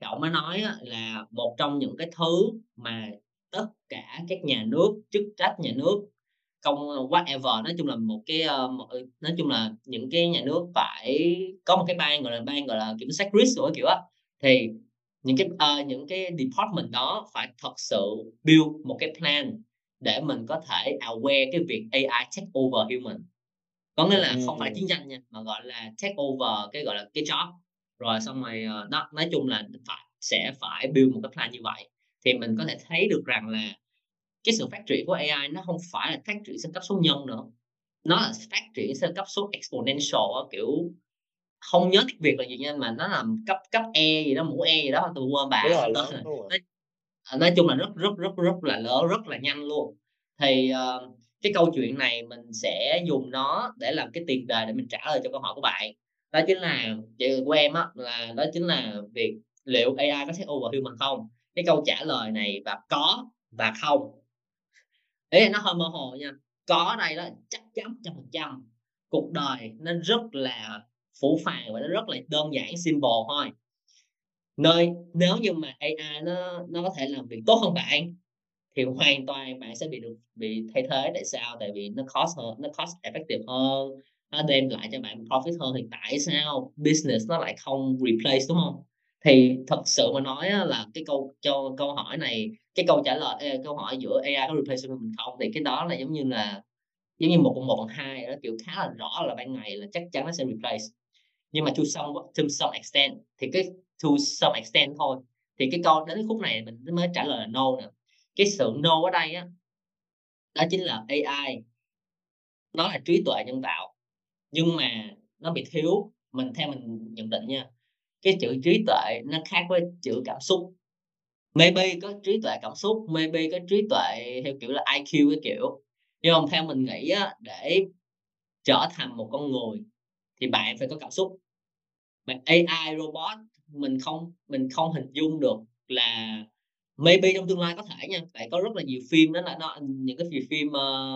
[0.00, 3.08] thì ổng mới nói là một trong những cái thứ mà
[3.50, 6.06] tất cả các nhà nước, chức trách nhà nước,
[6.62, 6.76] công
[7.10, 10.40] whatever, nói chung là một cái, ờ, một, ừ, nói chung là những cái nhà
[10.44, 13.70] nước phải có một cái ban, gọi là, ban, gọi là, kiểm soát risk đồ
[13.76, 13.96] kiểu á.
[14.42, 14.68] Thì
[15.22, 15.48] những cái,
[15.82, 18.00] uh, những cái department đó phải thật sự
[18.44, 19.62] build một cái plan
[20.00, 23.24] để mình có thể aware cái việc AI take over human.
[23.96, 26.96] Có nghĩa là không phải chiến tranh nha, mà, gọi là, take over cái, gọi
[26.96, 27.52] là, cái job.
[27.98, 31.50] Rồi xong rồi, ờ, đó, nói chung là phải sẽ phải build một cái plan
[31.52, 31.88] như vậy.
[32.24, 33.72] Thì mình có thể thấy được rằng là
[34.44, 37.00] cái sự phát triển của AI nó hông phải là phát triển theo cấp số
[37.02, 37.44] nhân nữa,
[38.04, 40.20] nó là phát triển theo cấp số exponential
[40.52, 40.68] kiểu,
[41.72, 44.44] hông nhớ tiếng Việt là gì nha, mà nó là cấp cấp E gì đó,
[44.44, 45.90] mũ E gì đó, tui quên bà rồi.
[46.50, 46.58] Nói
[47.30, 49.96] ờ, nói chung là rất rất rất rất là lớn, rất là nhanh luôn.
[50.40, 51.10] Thì, ờ,
[51.42, 54.88] cái câu chuyện này mình sẽ dùng nó để làm cái tiền đề để mình
[54.90, 55.92] trả lời cho câu hỏi của bạn.
[56.32, 56.96] Đó chính là
[57.44, 61.28] của em á, là đó chính là việc liệu AI có take over human không?
[61.54, 64.12] Cái câu trả lời này và có và không.
[65.30, 66.30] Ý là nó hơi mơ hồ nha.
[66.66, 68.68] Có đây đó chắc chắn 100%.
[69.08, 70.80] Cuộc đời nó rất là
[71.20, 73.50] phủ phàng và nó rất là đơn giản, simple thôi.
[74.56, 78.14] Nơi nếu như mà AI nó nó có thể làm việc tốt hơn bạn,
[78.76, 81.10] thì hoàn toàn bạn sẽ bị được bị thay thế.
[81.14, 81.56] Tại sao?
[81.60, 83.90] Tại vì nó cost hơn, nó cost effective hơn,
[84.30, 88.44] nó đem lại cho bạn profit hơn, thì tại sao business nó lại không replace,
[88.48, 88.82] đúng không?
[89.24, 93.14] Thì thật sự mà nói là cái câu cho câu hỏi này, cái câu trả
[93.16, 96.24] lời câu hỏi giữa AI có replace mình không, thì cái đó là giống như
[96.24, 96.62] là
[97.18, 99.76] giống như một cộng 1 bằng 2 đó, kiểu, khá là rõ là ban ngày
[99.76, 100.84] là chắc chắn nó sẽ replace.
[101.52, 103.64] Nhưng mà to some to some extent thì cái
[104.02, 105.16] to some extent thôi.
[105.58, 107.86] Thì cái câu đến cái khúc này mình mới trả lời là no nè.
[108.36, 109.46] Cái sự no ở đây á,
[110.54, 111.62] đó chính là AI
[112.72, 113.94] nó là trí tuệ nhân tạo,
[114.52, 114.90] nhưng mà
[115.38, 117.66] nó bị thiếu mình theo mình nhận định nha,
[118.22, 120.74] cái chữ trí tuệ nó khác với chữ cảm xúc.
[121.54, 125.40] Maybe có trí tuệ cảm xúc, maybe có trí tuệ theo kiểu là IQ cái
[125.44, 125.82] kiểu,
[126.22, 127.86] nhưng mà theo mình nghĩ á, để
[128.64, 129.80] trở thành một con người
[130.40, 131.38] thì bạn phải có cảm xúc.
[132.26, 135.56] Mà AI, robot mình không mình không hình dung được
[135.88, 136.44] là
[137.02, 139.56] maybe trong tương lai có thể nha, tại có rất là nhiều phim đó là
[139.60, 141.12] nó những cái phim, ờ,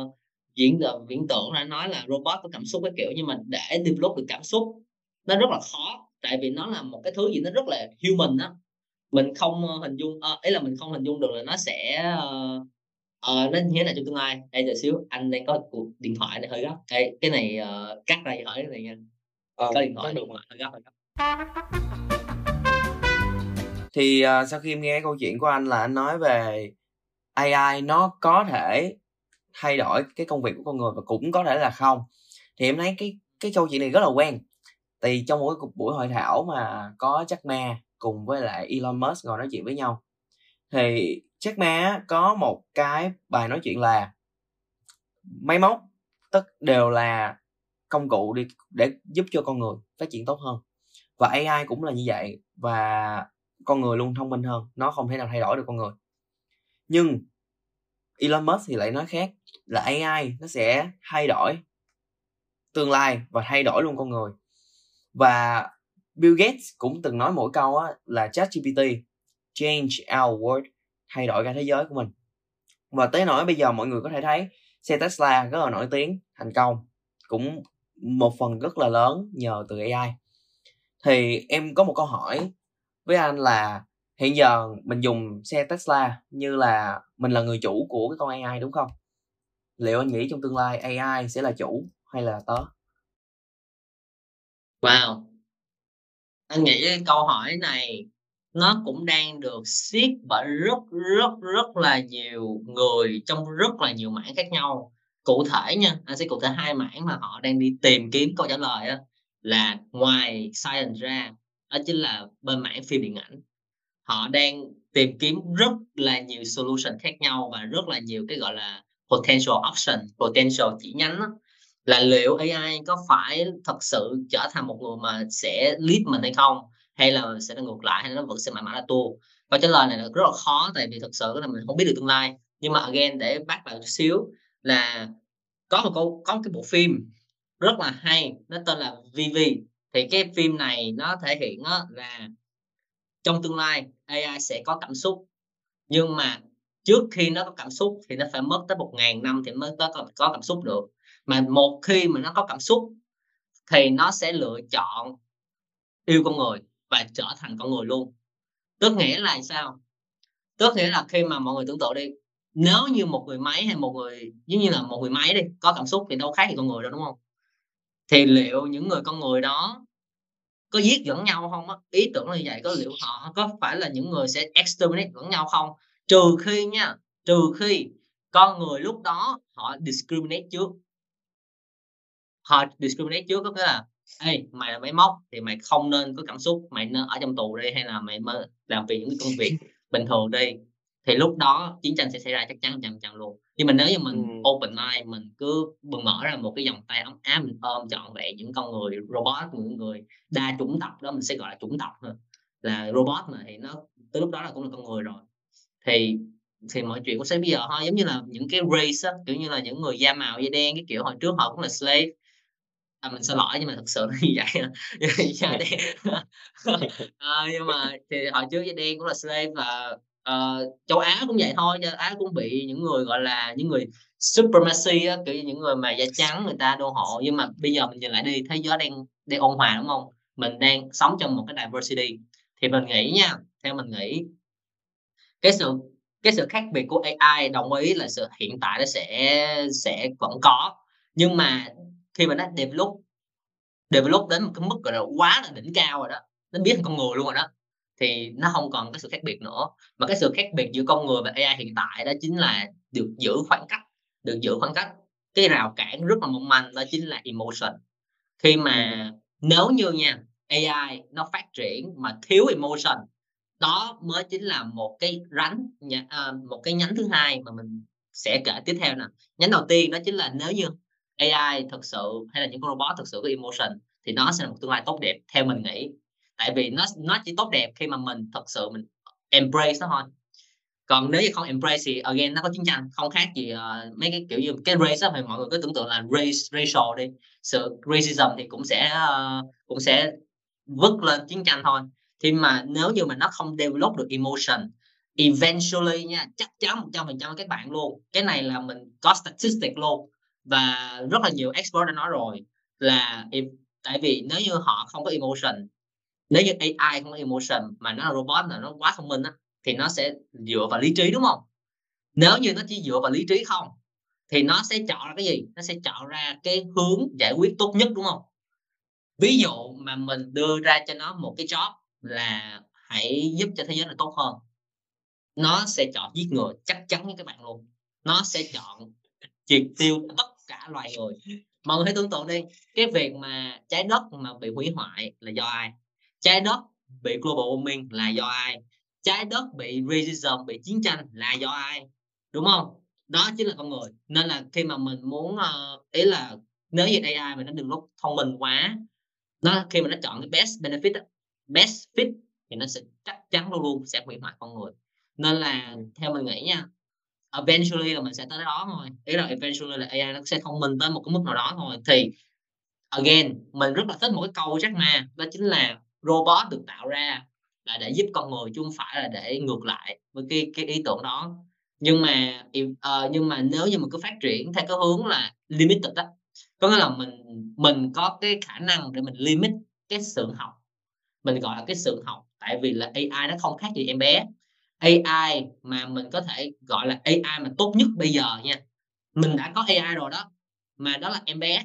[0.54, 3.38] diễn, ờ, viễn tưởng đã nói là robot có cảm xúc các kiểu, nhưng mà
[3.46, 4.82] để develop được cảm xúc
[5.26, 7.88] nó rất là khó, tại vì nó là một cái thứ gì nó rất là
[8.02, 8.50] human á.
[9.12, 11.56] Mình không, ơ, hình dung ơ, ý là mình không hình dung được là nó
[11.56, 12.60] sẽ, ơ,
[13.20, 14.40] ờ, nó như thế nào trong tương lai.
[14.50, 16.76] Ê, đợi xíu, anh đang có cuộc điện thoại này hơi gấp.
[16.90, 18.96] Ê, cái này, ờ, cắt ra hỏi cái này nha.
[19.54, 20.40] Ờ, Có điện thoại, được mà.
[20.50, 22.15] hơi gấp, hơi gấp.
[23.96, 26.70] Thì, uh, sau khi em nghe câu chuyện của anh là anh nói về
[27.34, 28.96] AI nó có thể
[29.54, 32.02] thay đổi cái công việc của con người và cũng có thể là không.
[32.56, 34.38] Thì em thấy cái cái câu chuyện này rất là quen.
[35.02, 38.40] thì vì trong một cái cuộc buổi hội thảo mà có Jack Ma cùng với
[38.40, 40.02] lại Elon Musk ngồi nói chuyện với nhau.
[40.72, 44.12] Thì Jack Ma có một cái bài nói chuyện là
[45.24, 45.82] máy móc
[46.30, 47.36] tất đều là
[47.88, 50.56] công cụ đi để giúp cho con người phát triển tốt hơn.
[51.18, 53.26] Và AI cũng là như vậy và
[53.66, 55.92] con người luôn thông minh hơn, nó không thể nào thay đổi được con người.
[56.88, 57.20] Nhưng
[58.18, 59.30] Elon Musk thì lại nói khác,
[59.66, 61.58] là AI nó sẽ thay đổi
[62.72, 64.32] tương lai và thay đổi luôn con người.
[65.12, 65.68] Và
[66.14, 68.80] Bill Gates cũng từng nói mỗi câu á, là ChatGPT
[69.52, 70.64] change our world
[71.08, 72.10] thay đổi cả thế giới của mình
[72.90, 74.48] và tới nỗi bây giờ mọi người có thể thấy
[74.82, 76.86] xe Tesla rất là nổi tiếng thành công
[77.28, 77.62] cũng
[78.02, 80.10] một phần rất là lớn nhờ từ AI
[81.04, 82.52] thì em có một câu hỏi
[83.06, 83.84] với anh là
[84.20, 88.42] hiện giờ mình dùng xe Tesla như là mình là người chủ của cái con
[88.42, 88.88] AI đúng không?
[89.78, 92.56] Liệu anh nghĩ trong tương lai AI sẽ là chủ hay là tớ?
[94.82, 95.24] Wow.
[96.48, 98.06] Anh nghĩ cái câu hỏi này
[98.54, 103.92] nó cũng đang được siết bởi rất rất rất là nhiều người trong rất là
[103.92, 104.92] nhiều mảng khác nhau.
[105.24, 108.30] Cụ thể nha, anh sẽ cụ thể hai mảng mà họ đang đi tìm kiếm
[108.36, 108.94] câu trả lời đó,
[109.40, 111.32] là ngoài science ra
[111.78, 113.40] đó chính là bên mảng phim điện ảnh.
[114.02, 118.38] Họ đang tìm kiếm rất là nhiều solution khác nhau và rất là nhiều cái
[118.38, 121.26] gọi là potential option potential chỉ nhánh đó,
[121.84, 126.22] là liệu AI có phải thật sự trở thành một người mà sẽ lead mình
[126.22, 126.58] hay không?
[126.94, 129.10] Hay là sẽ là ngược lại hay là nó vẫn sẽ mãi mãi là tua?
[129.50, 131.76] Câu trả lời này là rất là khó tại vì thật sự là mình không
[131.76, 132.34] biết được tương lai.
[132.60, 134.26] Nhưng mà again để bắt lại chút xíu
[134.62, 135.08] là
[135.68, 137.10] có một câu có một cái bộ phim
[137.60, 139.38] rất là hay nó tên là VV
[139.92, 142.28] thì cái phim này nó thể hiện là
[143.22, 145.26] trong tương lai AI sẽ có cảm xúc.
[145.88, 146.40] Nhưng mà
[146.84, 149.52] trước khi nó có cảm xúc thì nó phải mất tới một ngàn năm thì
[149.52, 150.80] mới có, có cảm xúc được.
[151.26, 152.92] Mà một khi mà nó có cảm xúc
[153.70, 155.16] thì nó sẽ lựa chọn
[156.04, 156.58] yêu con người
[156.90, 158.12] và trở thành con người luôn.
[158.78, 159.80] Tức nghĩa là sao?
[160.56, 162.10] Tức nghĩa là khi mà mọi người tưởng tượng đi
[162.54, 165.40] nếu như một người máy hay một người giống như là một người máy đi
[165.60, 167.18] có cảm xúc thì đâu khác gì con người đâu đúng không?
[168.08, 169.86] Thì liệu những người con người đó
[170.70, 171.76] có giết lẫn nhau không á?
[171.90, 175.10] Ý tưởng là như vậy có liệu họ có phải là những người sẽ exterminate
[175.14, 175.70] lẫn nhau không?
[176.06, 177.88] Trừ khi nha trừ khi
[178.30, 180.68] con người lúc đó họ discriminate trước.
[182.42, 183.84] Họ discriminate trước có nghĩa là
[184.20, 187.18] Ê, mày là máy móc thì mày không nên có cảm xúc mày nên ở
[187.20, 189.58] trong tù đi hay là mày mơ làm việc những công việc
[189.90, 190.52] bình thường đi
[191.06, 193.38] thì lúc đó chiến tranh sẽ xảy ra chắc chắn trăm trăm luôn.
[193.56, 194.50] Nhưng mà nếu như mình ừ.
[194.50, 197.88] open mind mình cứ bừng mở ra một cái vòng tay ấm áp mình ôm
[197.88, 201.50] trọn vẹn những con người robot những người đa chủng tộc đó mình sẽ gọi
[201.50, 202.12] là chủng tộc thôi.
[202.62, 203.74] Là robot mà thì nó
[204.12, 205.22] tới lúc đó là cũng là con người rồi.
[205.86, 206.18] Thì
[206.74, 207.80] thì mọi chuyện cũng sẽ bây giờ thôi.
[207.86, 210.48] Giống như là những cái race á, kiểu như là những người da màu da
[210.52, 212.06] đen cái kiểu hồi trước họ cũng là slave.
[213.00, 215.80] À, mình xin lỗi nhưng mà thật sự là như vậy da đen
[217.18, 219.98] à, nhưng mà thì hồi trước da đen cũng là slave và
[220.30, 223.68] uh, châu Á cũng vậy thôi châu Á cũng bị những người gọi là những
[223.68, 223.86] người
[224.18, 227.20] supremacy á, kiểu những người mà da trắng người ta đô hộ.
[227.24, 229.88] Nhưng mà bây giờ mình nhìn lại đi thế giới đang đang ôn hòa đúng
[229.88, 230.04] không?
[230.36, 232.18] Mình đang sống trong một cái diversity.
[232.62, 233.34] Thì mình nghĩ nha
[233.64, 234.24] theo mình nghĩ
[235.42, 235.72] cái sự
[236.22, 240.08] cái sự khác biệt của AI đồng ý là sự hiện tại nó sẽ sẽ
[240.18, 240.76] vẫn có.
[241.14, 241.66] Nhưng mà
[242.14, 243.00] khi mà nó develop
[243.90, 246.18] develop đến một cái mức gọi là quá là đỉnh cao rồi đó
[246.52, 247.48] nó biết con người luôn rồi đó
[248.00, 249.66] thì nó không còn cái sự khác biệt nữa.
[249.98, 252.66] Mà cái sự khác biệt giữa con người và AI hiện tại đó chính là
[252.90, 253.82] được giữ khoảng cách,
[254.22, 254.92] được giữ khoảng cách.
[255.34, 257.72] Cái rào cản rất là mong manh đó chính là emotion.
[258.38, 262.96] Khi mà nếu như nha AI nó phát triển mà thiếu emotion,
[263.60, 265.70] đó mới chính là một cái rắn
[266.08, 269.04] ờ, một cái nhánh thứ hai mà mình sẽ kể tiếp theo nè.
[269.38, 270.68] Nhánh đầu tiên đó chính là nếu như
[271.16, 274.44] AI thực sự hay là những con robot thực sự có emotion thì nó sẽ
[274.44, 275.90] là một tương lai tốt đẹp, theo mình nghĩ
[276.36, 278.84] tại vì nó nó chỉ tốt đẹp khi mà mình thật sự mình
[279.28, 280.02] embrace nó thôi.
[280.86, 283.98] Còn nếu như không embrace thì again nó có chiến tranh không khác gì uh,
[283.98, 286.30] mấy cái kiểu như cái race đó thì mọi người cứ tưởng tượng là race
[286.52, 287.04] racial đi.
[287.42, 290.12] Sự racism thì cũng sẽ uh, cũng sẽ
[290.66, 291.80] vứt lên chiến tranh thôi.
[292.22, 294.70] Thì mà nếu như mà nó không develop được emotion
[295.16, 298.00] eventually nha chắc chắn một trăm phần trăm các bạn luôn.
[298.12, 300.10] Cái này là mình có statistic luôn.
[300.44, 302.44] Và rất là nhiều expert đã nói rồi
[302.78, 303.26] là
[303.82, 305.68] tại vì nếu như họ không có emotion
[306.30, 309.22] nếu như AI không có emotion mà nó là robot là nó quá thông minh
[309.22, 309.32] á,
[309.64, 311.40] thì nó sẽ dựa vào lý trí, đúng không?
[312.14, 313.68] Nếu như nó chỉ dựa vào lý trí không,
[314.32, 315.44] thì nó sẽ chọn ra cái gì?
[315.56, 318.22] Nó sẽ chọn ra cái hướng giải quyết tốt nhất, đúng không?
[319.18, 323.64] Ví dụ mà mình đưa ra cho nó một cái job là hãy giúp cho
[323.68, 324.34] thế giới này tốt hơn,
[325.36, 327.66] nó sẽ chọn giết người chắc chắn với các bạn luôn.
[328.04, 328.92] Nó sẽ chọn
[329.44, 331.14] triệt tiêu tất cả loài người.
[331.64, 332.42] Mọi người hãy tưởng tượng đi,
[332.74, 335.72] cái việc mà trái đất mà bị hủy hoại là do ai?
[336.26, 336.60] Trái đất
[337.02, 338.62] bị global warming là do ai?
[339.02, 341.86] Trái đất bị racism bị chiến tranh là do ai?
[342.32, 342.80] Đúng không?
[343.08, 343.90] Đó chính là con người.
[344.08, 346.36] Nên là khi mà mình muốn uh, ý là
[346.70, 348.78] nếu như AI mà nó đừng lúc thông minh quá
[349.42, 351.02] nó khi mà nó chọn cái best benefit
[351.46, 352.12] best fit
[352.50, 354.72] thì nó sẽ chắc chắn luôn luôn sẽ hủy hoại con người.
[355.16, 356.68] Nên là theo mình nghĩ nha
[357.30, 358.88] eventually là mình sẽ tới đó thôi.
[359.04, 361.54] Ý là eventually là AI nó sẽ thông minh tới một cái mức nào đó
[361.56, 361.76] thôi.
[361.86, 362.10] Thì
[362.88, 366.62] again mình rất là thích một cái câu chắc mà đó chính là robot được
[366.66, 367.26] tạo ra
[367.64, 370.64] là để giúp con người chứ không phải là để ngược lại với cái cái
[370.64, 371.36] ý tưởng đó.
[371.80, 375.34] Nhưng mà uh, nhưng mà nếu như mình cứ phát triển theo cái hướng là
[375.48, 376.04] limited đó
[376.58, 377.10] có nghĩa là mình
[377.56, 379.50] mình có cái khả năng để mình limit
[379.88, 380.50] cái sự học.
[381.24, 383.98] Mình gọi là cái sự học tại vì là AI nó không khác gì em
[383.98, 384.26] bé.
[384.78, 388.54] AI mà mình có thể gọi là AI mà tốt nhất bây giờ nha
[389.14, 390.30] mình đã có AI rồi đó
[390.76, 391.64] mà đó là em bé.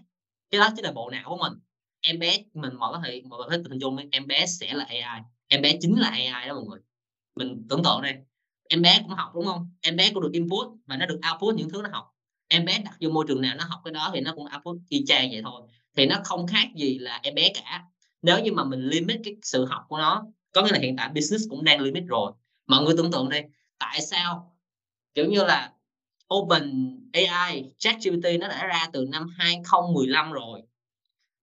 [0.51, 1.53] Cái đó chính là bộ não của mình
[2.01, 4.73] em bé mình mọi có thể mọi người có thể hình dung em bé sẽ
[4.73, 6.79] là AI em bé chính là AI đó mọi người.
[7.35, 8.15] Mình tưởng tượng đây
[8.69, 9.69] em bé cũng học đúng không?
[9.81, 12.15] Em bé cũng được input và nó được output những thứ nó học.
[12.47, 14.77] Em bé đặt vô môi trường nào nó học cái đó thì nó cũng output
[14.89, 15.61] y chang vậy thôi.
[15.97, 17.83] Thì nó không khác gì là em bé cả.
[18.21, 21.09] Nếu như mà mình limit cái sự học của nó, có nghĩa là hiện tại
[21.09, 22.31] business cũng đang limit rồi.
[22.67, 23.39] Mọi người tưởng tượng đi,
[23.79, 24.57] tại sao,
[25.13, 25.71] kiểu như là,
[26.33, 30.61] Open AI ChatGPT nó đã ra từ năm 2015 rồi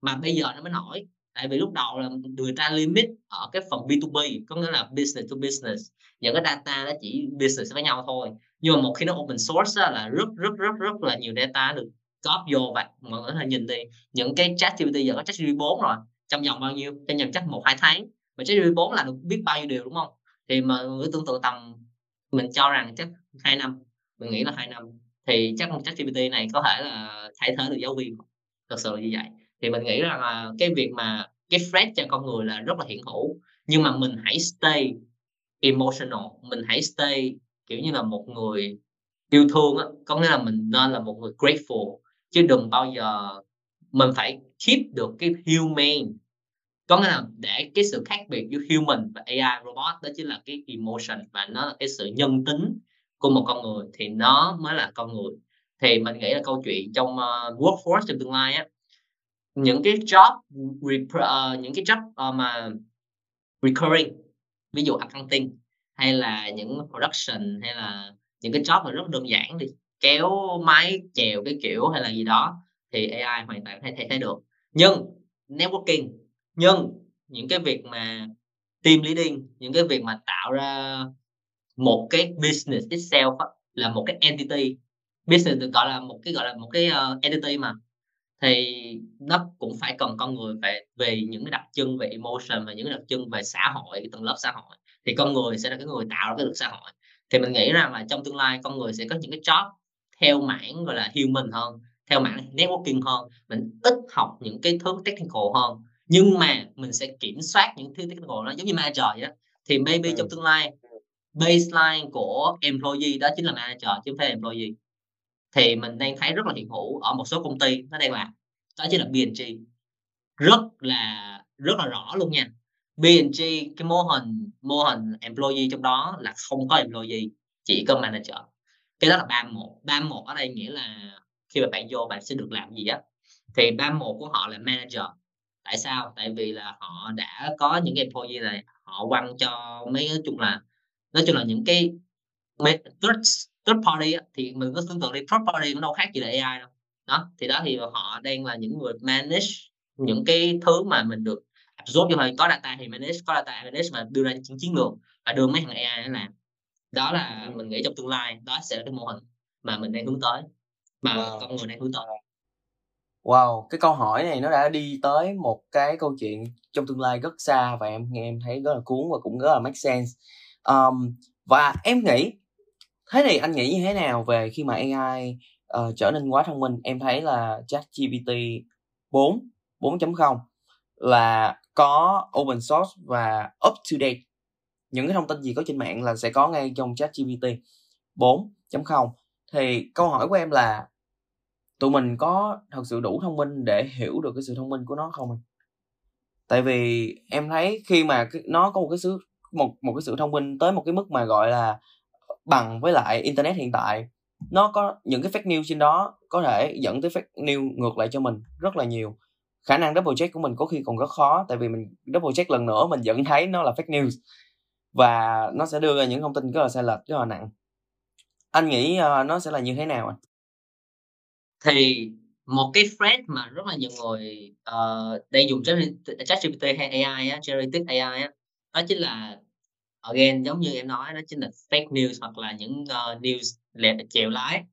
[0.01, 3.49] mà bây giờ nó mới nổi tại vì lúc đầu là người ta limit ở
[3.53, 5.91] cái phần B2B có nghĩa là business to business.
[6.21, 8.31] Những cái data nó chỉ business với nhau thôi.
[8.61, 11.73] Nhưng mà một khi nó open source là rất rất rất rất là nhiều data
[11.77, 11.89] được
[12.23, 13.79] góp vô và mọi người có thể nhìn đi.
[14.13, 15.97] Những cái chat GPT giờ có chat GPT 4 rồi,
[16.29, 16.95] trong vòng bao nhiêu?
[17.09, 18.07] Trong vòng chắc một, hai tháng.
[18.37, 20.09] Mà chat GPT 4 là được biết bao nhiêu điều, đúng không?
[20.49, 21.75] Thì mà người tương tự tầm,
[22.33, 23.09] mình cho rằng chắc
[23.45, 23.79] hai năm.
[24.19, 24.85] Mình nghĩ là hai năm.
[25.27, 28.17] Thì chắc một chat GPT này có thể là thay thế được giáo viên.
[28.69, 29.25] Thật sự là như vậy
[29.63, 32.79] thì mình nghĩ rằng là cái việc mà cái stress cho con người là rất
[32.79, 33.41] là hiện hữu.
[33.67, 34.95] Nhưng mà mình hãy stay
[35.61, 36.25] emotional.
[36.43, 38.79] Mình hãy stay kiểu như là một người
[39.31, 39.85] yêu thương á.
[40.07, 41.99] Có nghĩa là mình nên là một người grateful.
[42.31, 43.29] Chứ đừng bao giờ
[43.93, 46.17] mình phải keep được cái human.
[46.87, 50.27] Có nghĩa là để cái sự khác biệt giữa human và AI robot đó chính
[50.27, 52.79] là cái emotion và nó là cái sự nhân tính
[53.19, 55.37] của một con người thì nó mới là con người.
[55.83, 58.67] Thì mình nghĩ là câu chuyện trong uh, workforce trong tương lai á
[59.59, 59.63] Ừ.
[59.65, 62.71] những cái job uh, những cái job uh, mà
[63.63, 64.23] recurring
[64.73, 65.59] ví dụ accounting
[65.95, 69.67] hay là những production hay là những cái job mà rất đơn giản đi
[70.01, 70.31] kéo
[70.65, 74.39] máy chèo cái kiểu hay là gì đó thì AI hoàn toàn thay thế được.
[74.73, 75.07] Nhưng
[75.49, 76.09] networking
[76.55, 76.93] nhưng
[77.29, 78.29] những cái việc mà
[78.83, 80.99] team leading những cái việc mà tạo ra
[81.77, 83.37] một cái business itself
[83.75, 84.77] là một cái entity.
[85.27, 87.75] Business được gọi là một cái gọi là một cái uh, entity mà
[88.43, 88.67] thì
[89.21, 92.73] nó cũng phải cần con người về về những cái đặc trưng về emotion và
[92.73, 94.77] những cái đặc trưng về xã hội cái tầng lớp xã hội.
[95.07, 96.93] Thì con người sẽ là cái người tạo ra cái được xã hội.
[97.31, 99.71] Thì mình nghĩ rằng là trong tương lai con người sẽ có những cái job
[100.21, 103.29] theo mảng gọi là human hơn theo mảng networking hơn.
[103.49, 107.95] Mình ít học những cái thứ technical hơn nhưng mà mình sẽ kiểm soát những
[107.95, 109.29] thứ technical nó giống như manager vậy đó.
[109.69, 110.71] Thì maybe trong tương lai
[111.33, 114.69] baseline của employee đó chính là manager chứ không phải employee
[115.57, 118.11] thì mình đang thấy rất là hiện hữu ở một số công ty nó đây
[118.11, 118.33] mà
[118.79, 119.65] đó chính là BNG
[120.37, 121.25] rất là
[121.59, 122.47] rất là rõ luôn nha.
[122.97, 123.39] BNG
[123.77, 127.21] cái mô hình mô hình employee trong đó là không có employee,
[127.65, 128.37] chỉ có manager.
[129.01, 129.81] Cái đó là ba một.
[129.83, 131.13] Ba một ở đây nghĩa là
[131.49, 133.01] khi mà bạn vô bạn sẽ được làm gì á?
[133.57, 135.03] Thì ba một của họ là manager.
[135.65, 136.13] Tại sao?
[136.17, 140.19] Tại vì là họ đã có những cái employee này, họ quăng cho mấy, nói
[140.25, 140.61] chung là,
[141.13, 141.91] nói chung là những cái
[143.69, 146.27] third party thì mình có tưởng tượng đi third party cũng đâu khác gì là
[146.27, 146.69] AI đâu.
[147.07, 149.47] Đó thì đó thì họ đang là những người manage
[149.97, 153.61] những cái thứ mà mình được absorb cho hơi có data thì manage có data
[153.65, 154.93] manage mà đưa ra những chiến lược
[155.27, 156.33] và đưa mấy thằng AI để làm.
[156.93, 159.25] Đó là mình nghĩ trong tương lai đó sẽ là cái mô hình
[159.63, 160.43] mà mình đang hướng tới
[161.03, 161.41] mà wow.
[161.41, 162.05] con người đang hướng tới.
[163.23, 167.01] Wow, cái câu hỏi này nó đã đi tới một cái câu chuyện trong tương
[167.01, 169.61] lai rất xa và em nghe em thấy rất là cuốn và cũng rất là
[169.61, 170.11] make sense.
[170.63, 172.33] Um, và em nghĩ
[173.11, 176.29] thế thì anh nghĩ như thế nào về khi mà AI uh, ờ, trở nên
[176.29, 176.81] quá thông minh?
[176.85, 178.31] Em thấy là ChatGPT
[179.11, 179.49] 4
[179.81, 180.39] 4.0
[180.97, 184.19] là có open source và up to date.
[184.91, 187.45] Những cái thông tin gì có trên mạng là sẽ có ngay trong ChatGPT
[188.17, 189.11] 4.0.
[189.53, 190.89] Thì câu hỏi của em là
[191.79, 194.85] tụi mình có thật sự đủ thông minh để hiểu được cái sự thông minh
[194.87, 195.39] của nó không
[196.49, 199.19] tại vì em thấy khi mà nó có một cái sự
[199.53, 201.79] một một cái sự thông minh tới một cái mức mà gọi là
[202.49, 204.09] bằng với lại internet hiện tại
[204.51, 207.99] nó có những cái fake news trên đó có thể dẫn tới fake news ngược
[207.99, 209.19] lại cho mình rất là nhiều.
[209.69, 212.35] Khả năng double check của mình có khi còn rất khó tại vì mình double
[212.35, 214.11] check lần nữa mình vẫn thấy nó là fake news
[214.93, 217.51] và nó sẽ đưa ra những thông tin rất là sai lệch rất là nặng.
[218.51, 220.17] Anh nghĩ uh, nó sẽ là như thế nào anh
[221.65, 222.11] thì
[222.47, 225.63] một cái thread mà rất là nhiều người uh, đang dùng
[226.27, 228.31] ChatGPT hay AI á, generative AI á,
[228.75, 229.39] đó chính là
[230.13, 233.57] again giống như em nói đó chính là fake news hoặc là những uh, news
[233.73, 234.65] lệ chèo lái.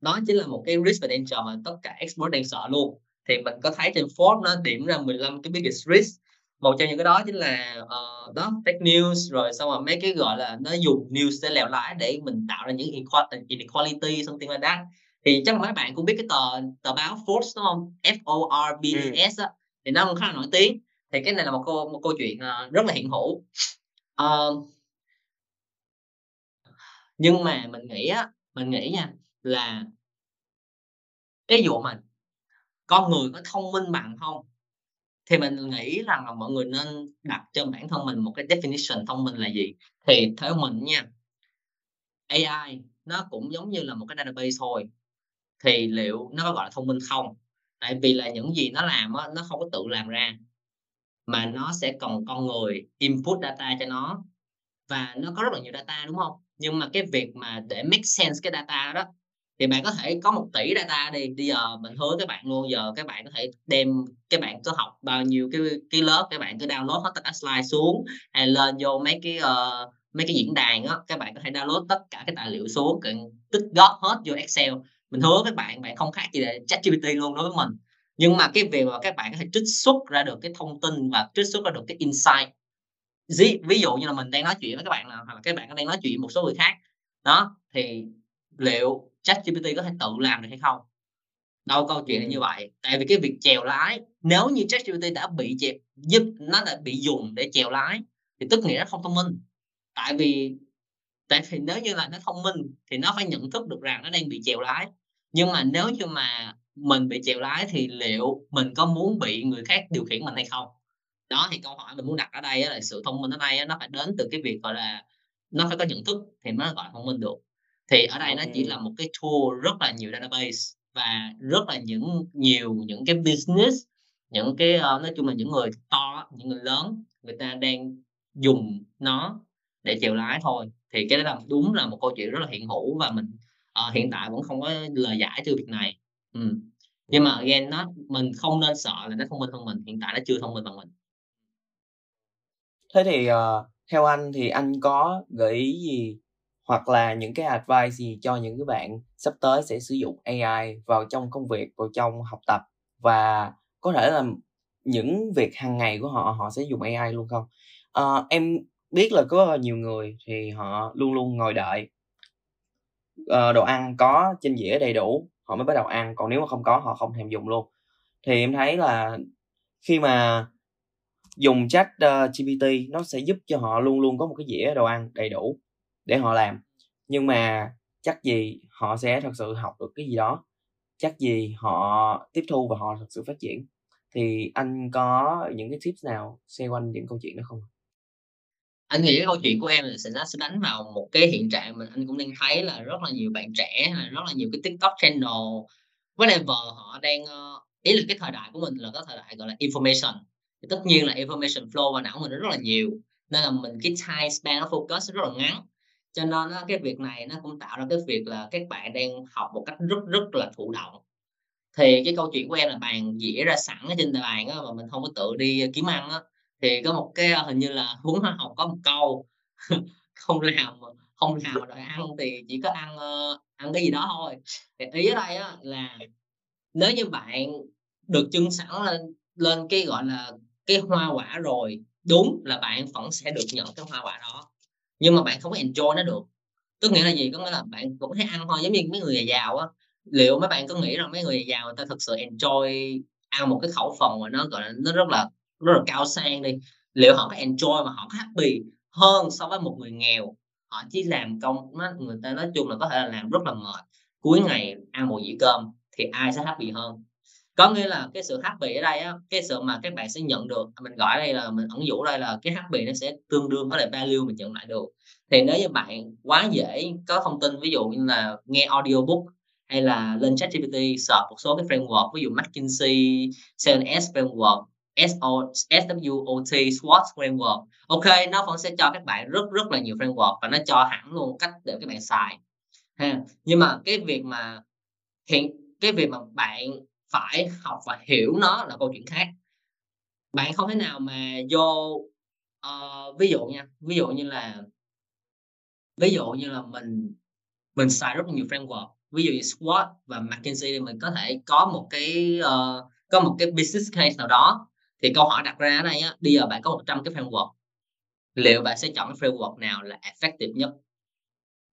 [0.00, 2.98] Đó chính là một cái risk và danger mà tất cả expert đang sợ luôn.
[3.28, 6.20] Thì mình có thấy trên Forbes nó điểm ra 15 cái biggest risk.
[6.60, 9.98] Một trong những cái đó chính là uh, đó fake news rồi xong rồi mấy
[10.02, 12.90] cái gọi là nó dùng news để lèo lái để mình tạo ra những
[13.48, 14.78] inequality something like that.
[15.24, 17.94] Thì chắc mấy bạn cũng biết cái tờ tờ báo Forbes đúng không?
[18.02, 19.44] F O R B E S ừ.
[19.84, 20.80] thì nó cũng khá là nổi tiếng.
[21.12, 23.44] Thì cái này là một câu một câu chuyện uh, rất là hiện hữu.
[24.22, 24.68] Uh,
[27.24, 29.12] nhưng mà mình nghĩ á mình nghĩ nha
[29.42, 29.84] là
[31.48, 32.00] cái vụ mà
[32.86, 34.46] con người có thông minh bằng không
[35.30, 38.46] thì mình nghĩ rằng là mọi người nên đặt cho bản thân mình một cái
[38.46, 39.74] definition thông minh là gì?
[40.06, 41.06] Thì theo mình nha
[42.26, 44.88] AI nó cũng giống như là một cái database thôi
[45.64, 47.36] thì liệu nó có gọi là thông minh không?
[47.80, 50.38] Tại vì là những gì nó làm á, nó không có tự làm ra
[51.26, 54.24] mà nó sẽ cần con người input data cho nó
[54.88, 56.43] và nó có rất là nhiều data đúng không?
[56.58, 59.04] Nhưng mà cái việc mà để make sense cái data đó
[59.58, 62.46] thì bạn có thể có một tỷ data đi bây giờ mình hứa các bạn
[62.46, 66.02] luôn giờ các bạn có thể đem các bạn cứ học bao nhiêu cái cái
[66.02, 69.38] lớp các bạn cứ download hết tất cả slide xuống hay lên vô mấy cái
[69.38, 72.50] uh, mấy cái diễn đàn á các bạn có thể download tất cả cái tài
[72.50, 73.00] liệu xuống
[73.50, 74.72] tích góp hết vô Excel.
[75.10, 77.76] Mình hứa các bạn bạn không khác gì để chat GPT luôn đối với mình.
[78.16, 80.80] Nhưng mà cái việc mà các bạn có thể trích xuất ra được cái thông
[80.80, 82.48] tin và trích xuất ra được cái insight
[83.38, 85.40] ví, ví dụ như là mình đang nói chuyện với các bạn là hoặc là
[85.44, 86.76] các bạn đang nói chuyện với một số người khác.
[87.24, 88.04] Đó thì
[88.58, 90.80] liệu ChatGPT có thể tự làm được hay không?
[91.66, 92.70] Đâu câu chuyện là như vậy.
[92.82, 96.78] Tại vì cái việc chèo lái nếu như ChatGPT đã bị chèo giúp nó đã
[96.82, 98.00] bị dùng để chèo lái
[98.40, 99.38] thì tức nghĩa nó không thông minh.
[99.94, 100.56] Tại vì
[101.28, 104.02] tại vì nếu như là nó thông minh thì nó phải nhận thức được rằng
[104.02, 104.86] nó đang bị chèo lái.
[105.32, 109.42] Nhưng mà nếu như mà mình bị chèo lái thì liệu mình có muốn bị
[109.44, 110.68] người khác điều khiển mình hay không
[111.30, 113.66] đó thì câu hỏi mình muốn đặt ở đây là sự thông minh ở đây
[113.66, 115.04] nó phải đến từ cái việc gọi là
[115.50, 117.36] nó phải có nhận thức thì mới gọi thông minh được.
[117.90, 120.58] Thì ở đây nó chỉ là một cái tool rất là nhiều database
[120.94, 123.76] và rất là những nhiều những cái business
[124.30, 128.02] những cái uh, nói chung là những người to những người lớn người ta đang
[128.34, 129.40] dùng nó
[129.82, 130.70] để chèo lái thôi.
[130.92, 133.26] Thì cái đó là đúng là một câu chuyện rất là hiện hữu và mình
[133.88, 135.98] uh, hiện tại vẫn không có lời giải cho việc này.
[136.34, 136.40] Ừ.
[137.08, 140.00] nhưng mà again nó mình không nên sợ là nó thông minh hơn mình hiện
[140.00, 140.88] tại nó chưa thông minh bằng mình
[142.94, 146.18] thế thì uh, theo anh thì anh có gợi ý gì
[146.68, 150.18] hoặc là những cái advice gì cho những cái bạn sắp tới sẽ sử dụng
[150.24, 152.60] AI vào trong công việc, vào trong học tập?
[152.98, 154.24] Và có thể là
[154.84, 157.44] những việc hàng ngày của họ họ sẽ dùng AI luôn không?
[157.92, 158.58] À, em
[158.90, 161.90] biết là có nhiều người thì họ luôn luôn ngồi đợi.
[163.20, 166.40] Uh, đồ ăn có trên dĩa đầy đủ họ mới bắt đầu ăn còn nếu
[166.40, 167.66] mà không có họ không thèm dùng luôn.
[168.26, 169.18] Thì em thấy là
[169.80, 170.46] khi mà
[171.36, 174.46] dùng chat ờ, uh, GPT nó sẽ giúp cho họ luôn luôn có một cái
[174.48, 175.60] dĩa đồ ăn đầy đủ
[176.04, 176.60] để họ làm.
[177.08, 177.70] Nhưng mà
[178.02, 180.44] chắc gì họ sẽ thật sự học được cái gì đó.
[180.96, 183.66] Chắc gì họ tiếp thu và họ thật sự phát triển.
[184.14, 187.60] Thì anh có những cái tips nào xoay quanh những câu chuyện đó không?
[188.86, 191.26] Anh nghĩ cái câu chuyện của em là sẽ nó sẽ đánh vào một cái
[191.26, 194.20] hiện trạng mà anh cũng đang thấy là rất là nhiều bạn trẻ là rất
[194.26, 195.64] là nhiều cái tiktok channel
[196.16, 199.36] whatever họ đang ờ, ý là cái thời đại của mình là cái thời đại
[199.36, 200.14] gọi là information
[200.64, 202.90] thì tất nhiên là information flow vào não mình nó rất là nhiều
[203.30, 205.62] nên là mình cái time span nó focus rất là ngắn.
[206.12, 208.92] Cho nên đó, cái việc này nó cũng tạo ra cái việc là các bạn
[208.92, 211.02] đang học một cách rất rất là thụ động.
[211.76, 214.56] Thì cái câu chuyện của em là bàn dĩa ra sẵn ở trên bàn á,
[214.62, 216.20] mà mình không có tự đi kiếm ăn á.
[216.62, 219.28] Thì có một cái à, hình như là huấn hóa học có một câu
[220.14, 220.80] không làm
[221.14, 224.36] không làm rồi ăn thì chỉ có ăn ờ, ăn cái gì đó thôi.
[224.78, 225.98] Thì ý ở đây á, là
[226.74, 227.48] nếu như bạn
[228.08, 229.00] được chân sẵn lên
[229.34, 230.32] lên cái gọi là
[230.66, 234.50] cái hoa quả rồi, đúng là bạn vẫn sẽ được nhận cái hoa quả đó.
[234.98, 236.22] Nhưng mà bạn không có enjoy nó được.
[236.80, 237.30] Tức nghĩa là gì?
[237.34, 238.58] Có nghĩa là bạn cũng thấy ăn thôi.
[238.62, 239.66] Giống như mấy người giàu á,
[240.04, 243.48] liệu mấy bạn có nghĩ rằng mấy người giàu người ta thực sự enjoy ăn
[243.48, 245.28] một cái khẩu phần mà nó, gọi là, nó rất là
[245.60, 246.50] rất là cao sang đi?
[246.94, 248.60] Liệu họ có enjoy mà họ có happy
[248.90, 250.36] hơn so với một người nghèo?
[250.70, 253.42] Họ chỉ làm công nó, người ta nói chung là có thể là làm rất
[253.46, 253.84] là mệt.
[254.20, 257.04] Cuối ngày ăn một dĩa cơm thì ai sẽ happy hơn?
[257.56, 260.20] Có nghĩa là cái sự happy ở đây á cái sự mà các bạn sẽ
[260.20, 263.16] nhận được mình gọi đây là mình ẩn dụ đây là cái happy nó sẽ
[263.28, 264.86] tương đương với lại value mình nhận lại được.
[265.30, 269.24] Thì nếu như bạn quá dễ có thông tin ví dụ như là nghe audiobook
[269.68, 270.76] hay là lên chat GPT
[271.08, 273.30] search một số cái framework ví dụ McKinsey,
[273.66, 274.64] CNS framework
[274.96, 275.28] SO,
[275.70, 280.38] SWOT SWOT framework ok nó vẫn sẽ cho các bạn rất rất là nhiều framework
[280.42, 282.38] và nó cho hẳn luôn cách để các bạn xài
[282.94, 283.20] ha.
[283.44, 284.62] Nhưng mà cái việc mà
[285.28, 286.60] hiện cái việc mà bạn
[287.14, 289.28] phải học và hiểu nó là câu chuyện khác.
[290.32, 292.00] Bạn không thể nào mà vô
[292.66, 294.62] uh, ví dụ nha ví dụ như là
[295.96, 297.14] ví dụ như là mình
[297.74, 298.88] mình xài rất nhiều framework.
[299.10, 303.20] Ví dụ như SWOT và McKinsey thì mình có thể có một cái uh, có
[303.20, 304.68] một cái business case nào đó.
[305.02, 307.50] Thì câu hỏi đặt ra ở đây á bây giờ bạn có 100 cái framework
[308.34, 310.70] liệu bạn sẽ chọn cái framework nào là effective nhất?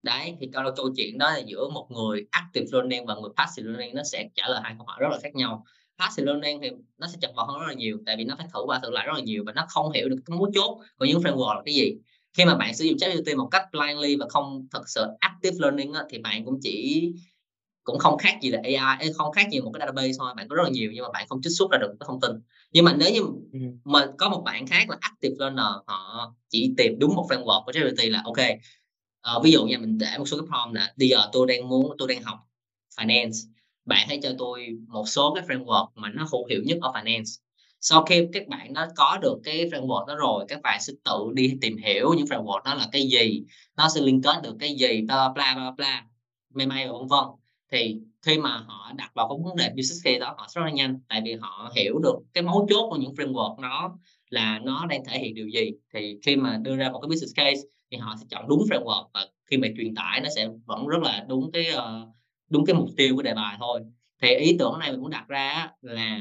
[0.03, 3.69] Đấy thì câu câu chuyện đó là giữa một người active learning và người passive
[3.69, 5.65] learning nó sẽ trả lời hai câu hỏi rất là khác nhau.
[5.97, 8.47] Passive learning thì nó sẽ chật vật hơn rất là nhiều tại vì nó phải
[8.53, 10.79] thử qua thử lại rất là nhiều và nó không hiểu được cái mấu chốt
[10.97, 11.93] của những framework là cái gì.
[12.37, 15.93] Khi mà bạn sử dụng ChatGPT một cách blindly và không thật sự active learning
[15.93, 17.07] á, thì bạn cũng chỉ
[17.83, 20.55] cũng không khác gì là AI không khác gì một cái database thôi bạn có
[20.55, 22.31] rất là nhiều nhưng mà bạn không trích xuất ra được cái thông tin.
[22.71, 23.21] Nhưng mà nếu như
[23.53, 23.59] ừ.
[23.83, 27.71] mà có một bạn khác là active learner họ chỉ tìm đúng một framework của
[27.71, 28.37] ChatGPT là ok
[29.21, 31.69] à, ví dụ như mình để một số cái prompt là bây giờ tôi đang
[31.69, 32.39] muốn tôi đang học
[32.97, 33.47] finance.
[33.85, 37.37] Bạn hãy cho tôi một số cái framework mà nó hữu hiệu nhất ở finance.
[37.81, 41.31] Sau khi các bạn đã có được cái framework đó rồi các bạn sẽ tự
[41.33, 43.43] đi tìm hiểu những framework đó là cái gì.
[43.77, 46.05] Nó sẽ liên kết được cái gì bla bla bla bla
[46.53, 47.23] may may và vân vân.
[47.71, 50.71] Thì khi mà họ đặt vào cái vấn đề business case đó họ rất là
[50.71, 53.97] nhanh tại vì họ hiểu được cái mấu chốt của những framework đó
[54.29, 55.71] là nó đang thể hiện điều gì.
[55.93, 57.61] Thì khi mà đưa ra một cái business case
[57.91, 61.01] thì họ sẽ chọn đúng framework và khi mà truyền tải nó sẽ vẫn rất
[61.01, 62.09] là đúng cái uh,
[62.49, 63.81] đúng cái mục tiêu của đề bài thôi.
[64.21, 66.19] Thì ý tưởng này mình muốn đặt ra là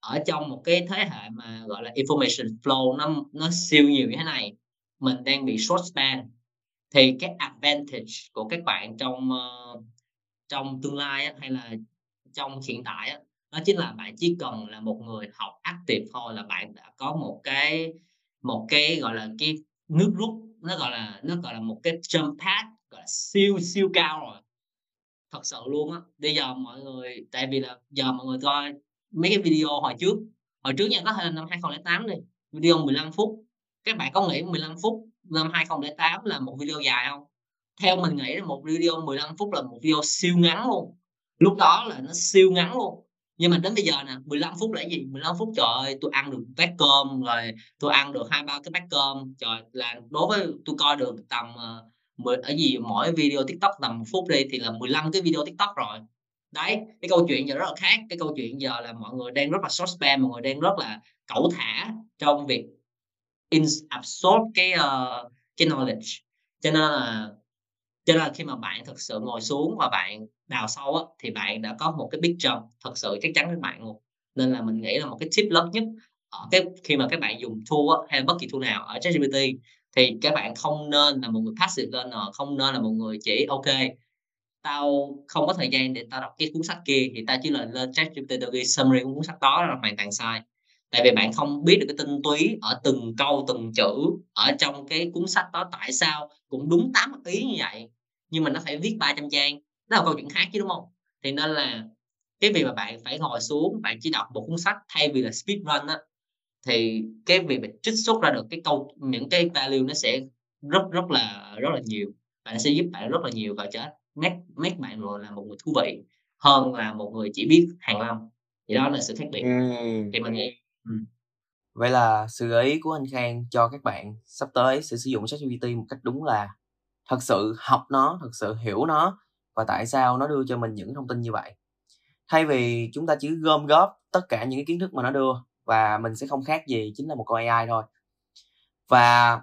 [0.00, 4.08] ở trong một cái thế hệ mà gọi là information flow nó nó siêu nhiều
[4.08, 4.56] như thế này
[5.00, 6.30] mình đang bị short span
[6.94, 9.84] thì cái advantage của các bạn trong uh,
[10.48, 11.72] trong tương lai á, hay là
[12.32, 13.18] trong hiện tại á,
[13.52, 16.92] nó chính là bạn chỉ cần là một người học active thôi là bạn đã
[16.96, 17.92] có một cái
[18.42, 19.54] một cái gọi là cái
[19.88, 23.58] nước rút nó gọi là, nó gọi là một cái jump pad gọi là siêu
[23.60, 24.36] siêu cao rồi.
[25.32, 25.98] Thật sự luôn á.
[26.18, 28.72] Bây giờ mọi người, tại vì là giờ mọi người coi
[29.10, 30.16] mấy cái video hồi trước
[30.64, 32.14] hồi trước nha, có thể là năm 2008 đi,
[32.52, 33.44] video 15 phút.
[33.84, 37.24] Các bạn có nghĩ 15 phút năm 2008 là một video dài không?
[37.80, 40.96] Theo mình nghĩ là một video 15 phút là một video siêu ngắn luôn.
[41.38, 43.06] Lúc đó là nó siêu ngắn luôn
[43.40, 45.04] nhưng mà đến bây giờ nè 15 phút là gì?
[45.10, 48.60] 15 phút trời ơi tôi ăn được bát cơm rồi tôi ăn được hai ba
[48.64, 49.34] cái bát cơm.
[49.38, 51.84] Trời là đối với tôi coi được tầm ờ,
[52.22, 55.44] uh, ở gì mỗi video tiktok tầm một phút đi thì là 15 cái video
[55.46, 55.98] tiktok rồi.
[56.50, 58.00] Đấy cái câu chuyện giờ rất là khác.
[58.08, 60.60] Cái câu chuyện giờ là mọi người đang rất là short spam mọi người đang
[60.60, 62.66] rất là cẩu thả trong việc
[63.50, 66.18] in absorb cái uh, cái knowledge.
[66.60, 67.28] Cho nên là
[68.04, 71.04] cho nên là khi mà bạn thực sự ngồi xuống và bạn đào sâu á,
[71.18, 73.96] thì bạn đã có một cái picture thật sự chắc chắn với bạn luôn
[74.34, 75.84] nên là mình nghĩ là một cái tip lớn nhất
[76.30, 78.98] ở cái khi mà các bạn dùng tool á, hay bất kỳ tool nào ở
[79.02, 79.36] ChatGPT
[79.96, 83.18] thì các bạn không nên là một người passive learner không nên là một người
[83.24, 83.66] chỉ ok
[84.62, 87.50] tao không có thời gian để tao đọc cái cuốn sách kia thì tao chỉ
[87.50, 90.40] là lên ChatGPT tao ghi summary của cuốn sách đó là hoàn toàn sai
[90.90, 93.92] tại vì bạn không biết được cái tinh túy ở từng câu từng chữ
[94.32, 97.90] ở trong cái cuốn sách đó tại sao cũng đúng tám ý như vậy.
[98.30, 99.60] Nhưng mà nó phải viết 300 trang.
[99.88, 100.84] Đó là câu chuyện khác chứ đúng không?
[101.24, 101.84] Thì nên là
[102.40, 105.22] cái việc mà bạn phải ngồi xuống bạn chỉ đọc một cuốn sách thay vì
[105.22, 105.98] là speed run á
[106.66, 110.20] thì cái việc bạn trích xuất ra được cái câu những cái value nó sẽ
[110.62, 112.10] rất rất là rất là nhiều.
[112.44, 113.80] Bạn sẽ giúp bạn rất là nhiều và trở
[114.14, 116.02] make make bạn rồi là một người thú vị
[116.36, 118.28] hơn là một người chỉ biết hàng lâm
[118.68, 119.42] thì đó là sự khác biệt.
[119.42, 120.10] Ừ.
[120.12, 120.94] thì mình nghĩ ừ.
[121.74, 125.10] vậy là sự gợi ý của anh Khang cho các bạn sắp tới sẽ sử
[125.10, 126.48] dụng ChatGPT một cách đúng là
[127.08, 129.18] thật sự học nó, thật sự hiểu nó
[129.54, 131.54] và tại sao nó đưa cho mình những thông tin như vậy.
[132.28, 135.10] Thay vì chúng ta chỉ gom góp tất cả những cái kiến thức mà nó
[135.10, 135.32] đưa
[135.64, 137.84] và mình sẽ không khác gì chính là một con AI thôi.
[138.88, 139.40] Và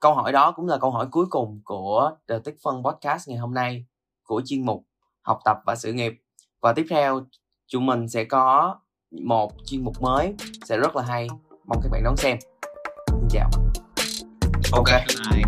[0.00, 3.38] câu hỏi đó cũng là câu hỏi cuối cùng của The Tích Phân Podcast ngày
[3.38, 3.86] hôm nay
[4.22, 4.86] của chuyên mục
[5.22, 6.12] học tập và sự nghiệp.
[6.60, 7.26] Và tiếp theo,
[7.66, 8.76] chúng mình sẽ có
[9.24, 11.28] một chuyên mục mới sẽ rất là hay.
[11.66, 12.38] Mong các bạn đón xem.
[13.08, 13.50] Xin chào.
[14.72, 14.88] Ok.
[15.30, 15.42] Bye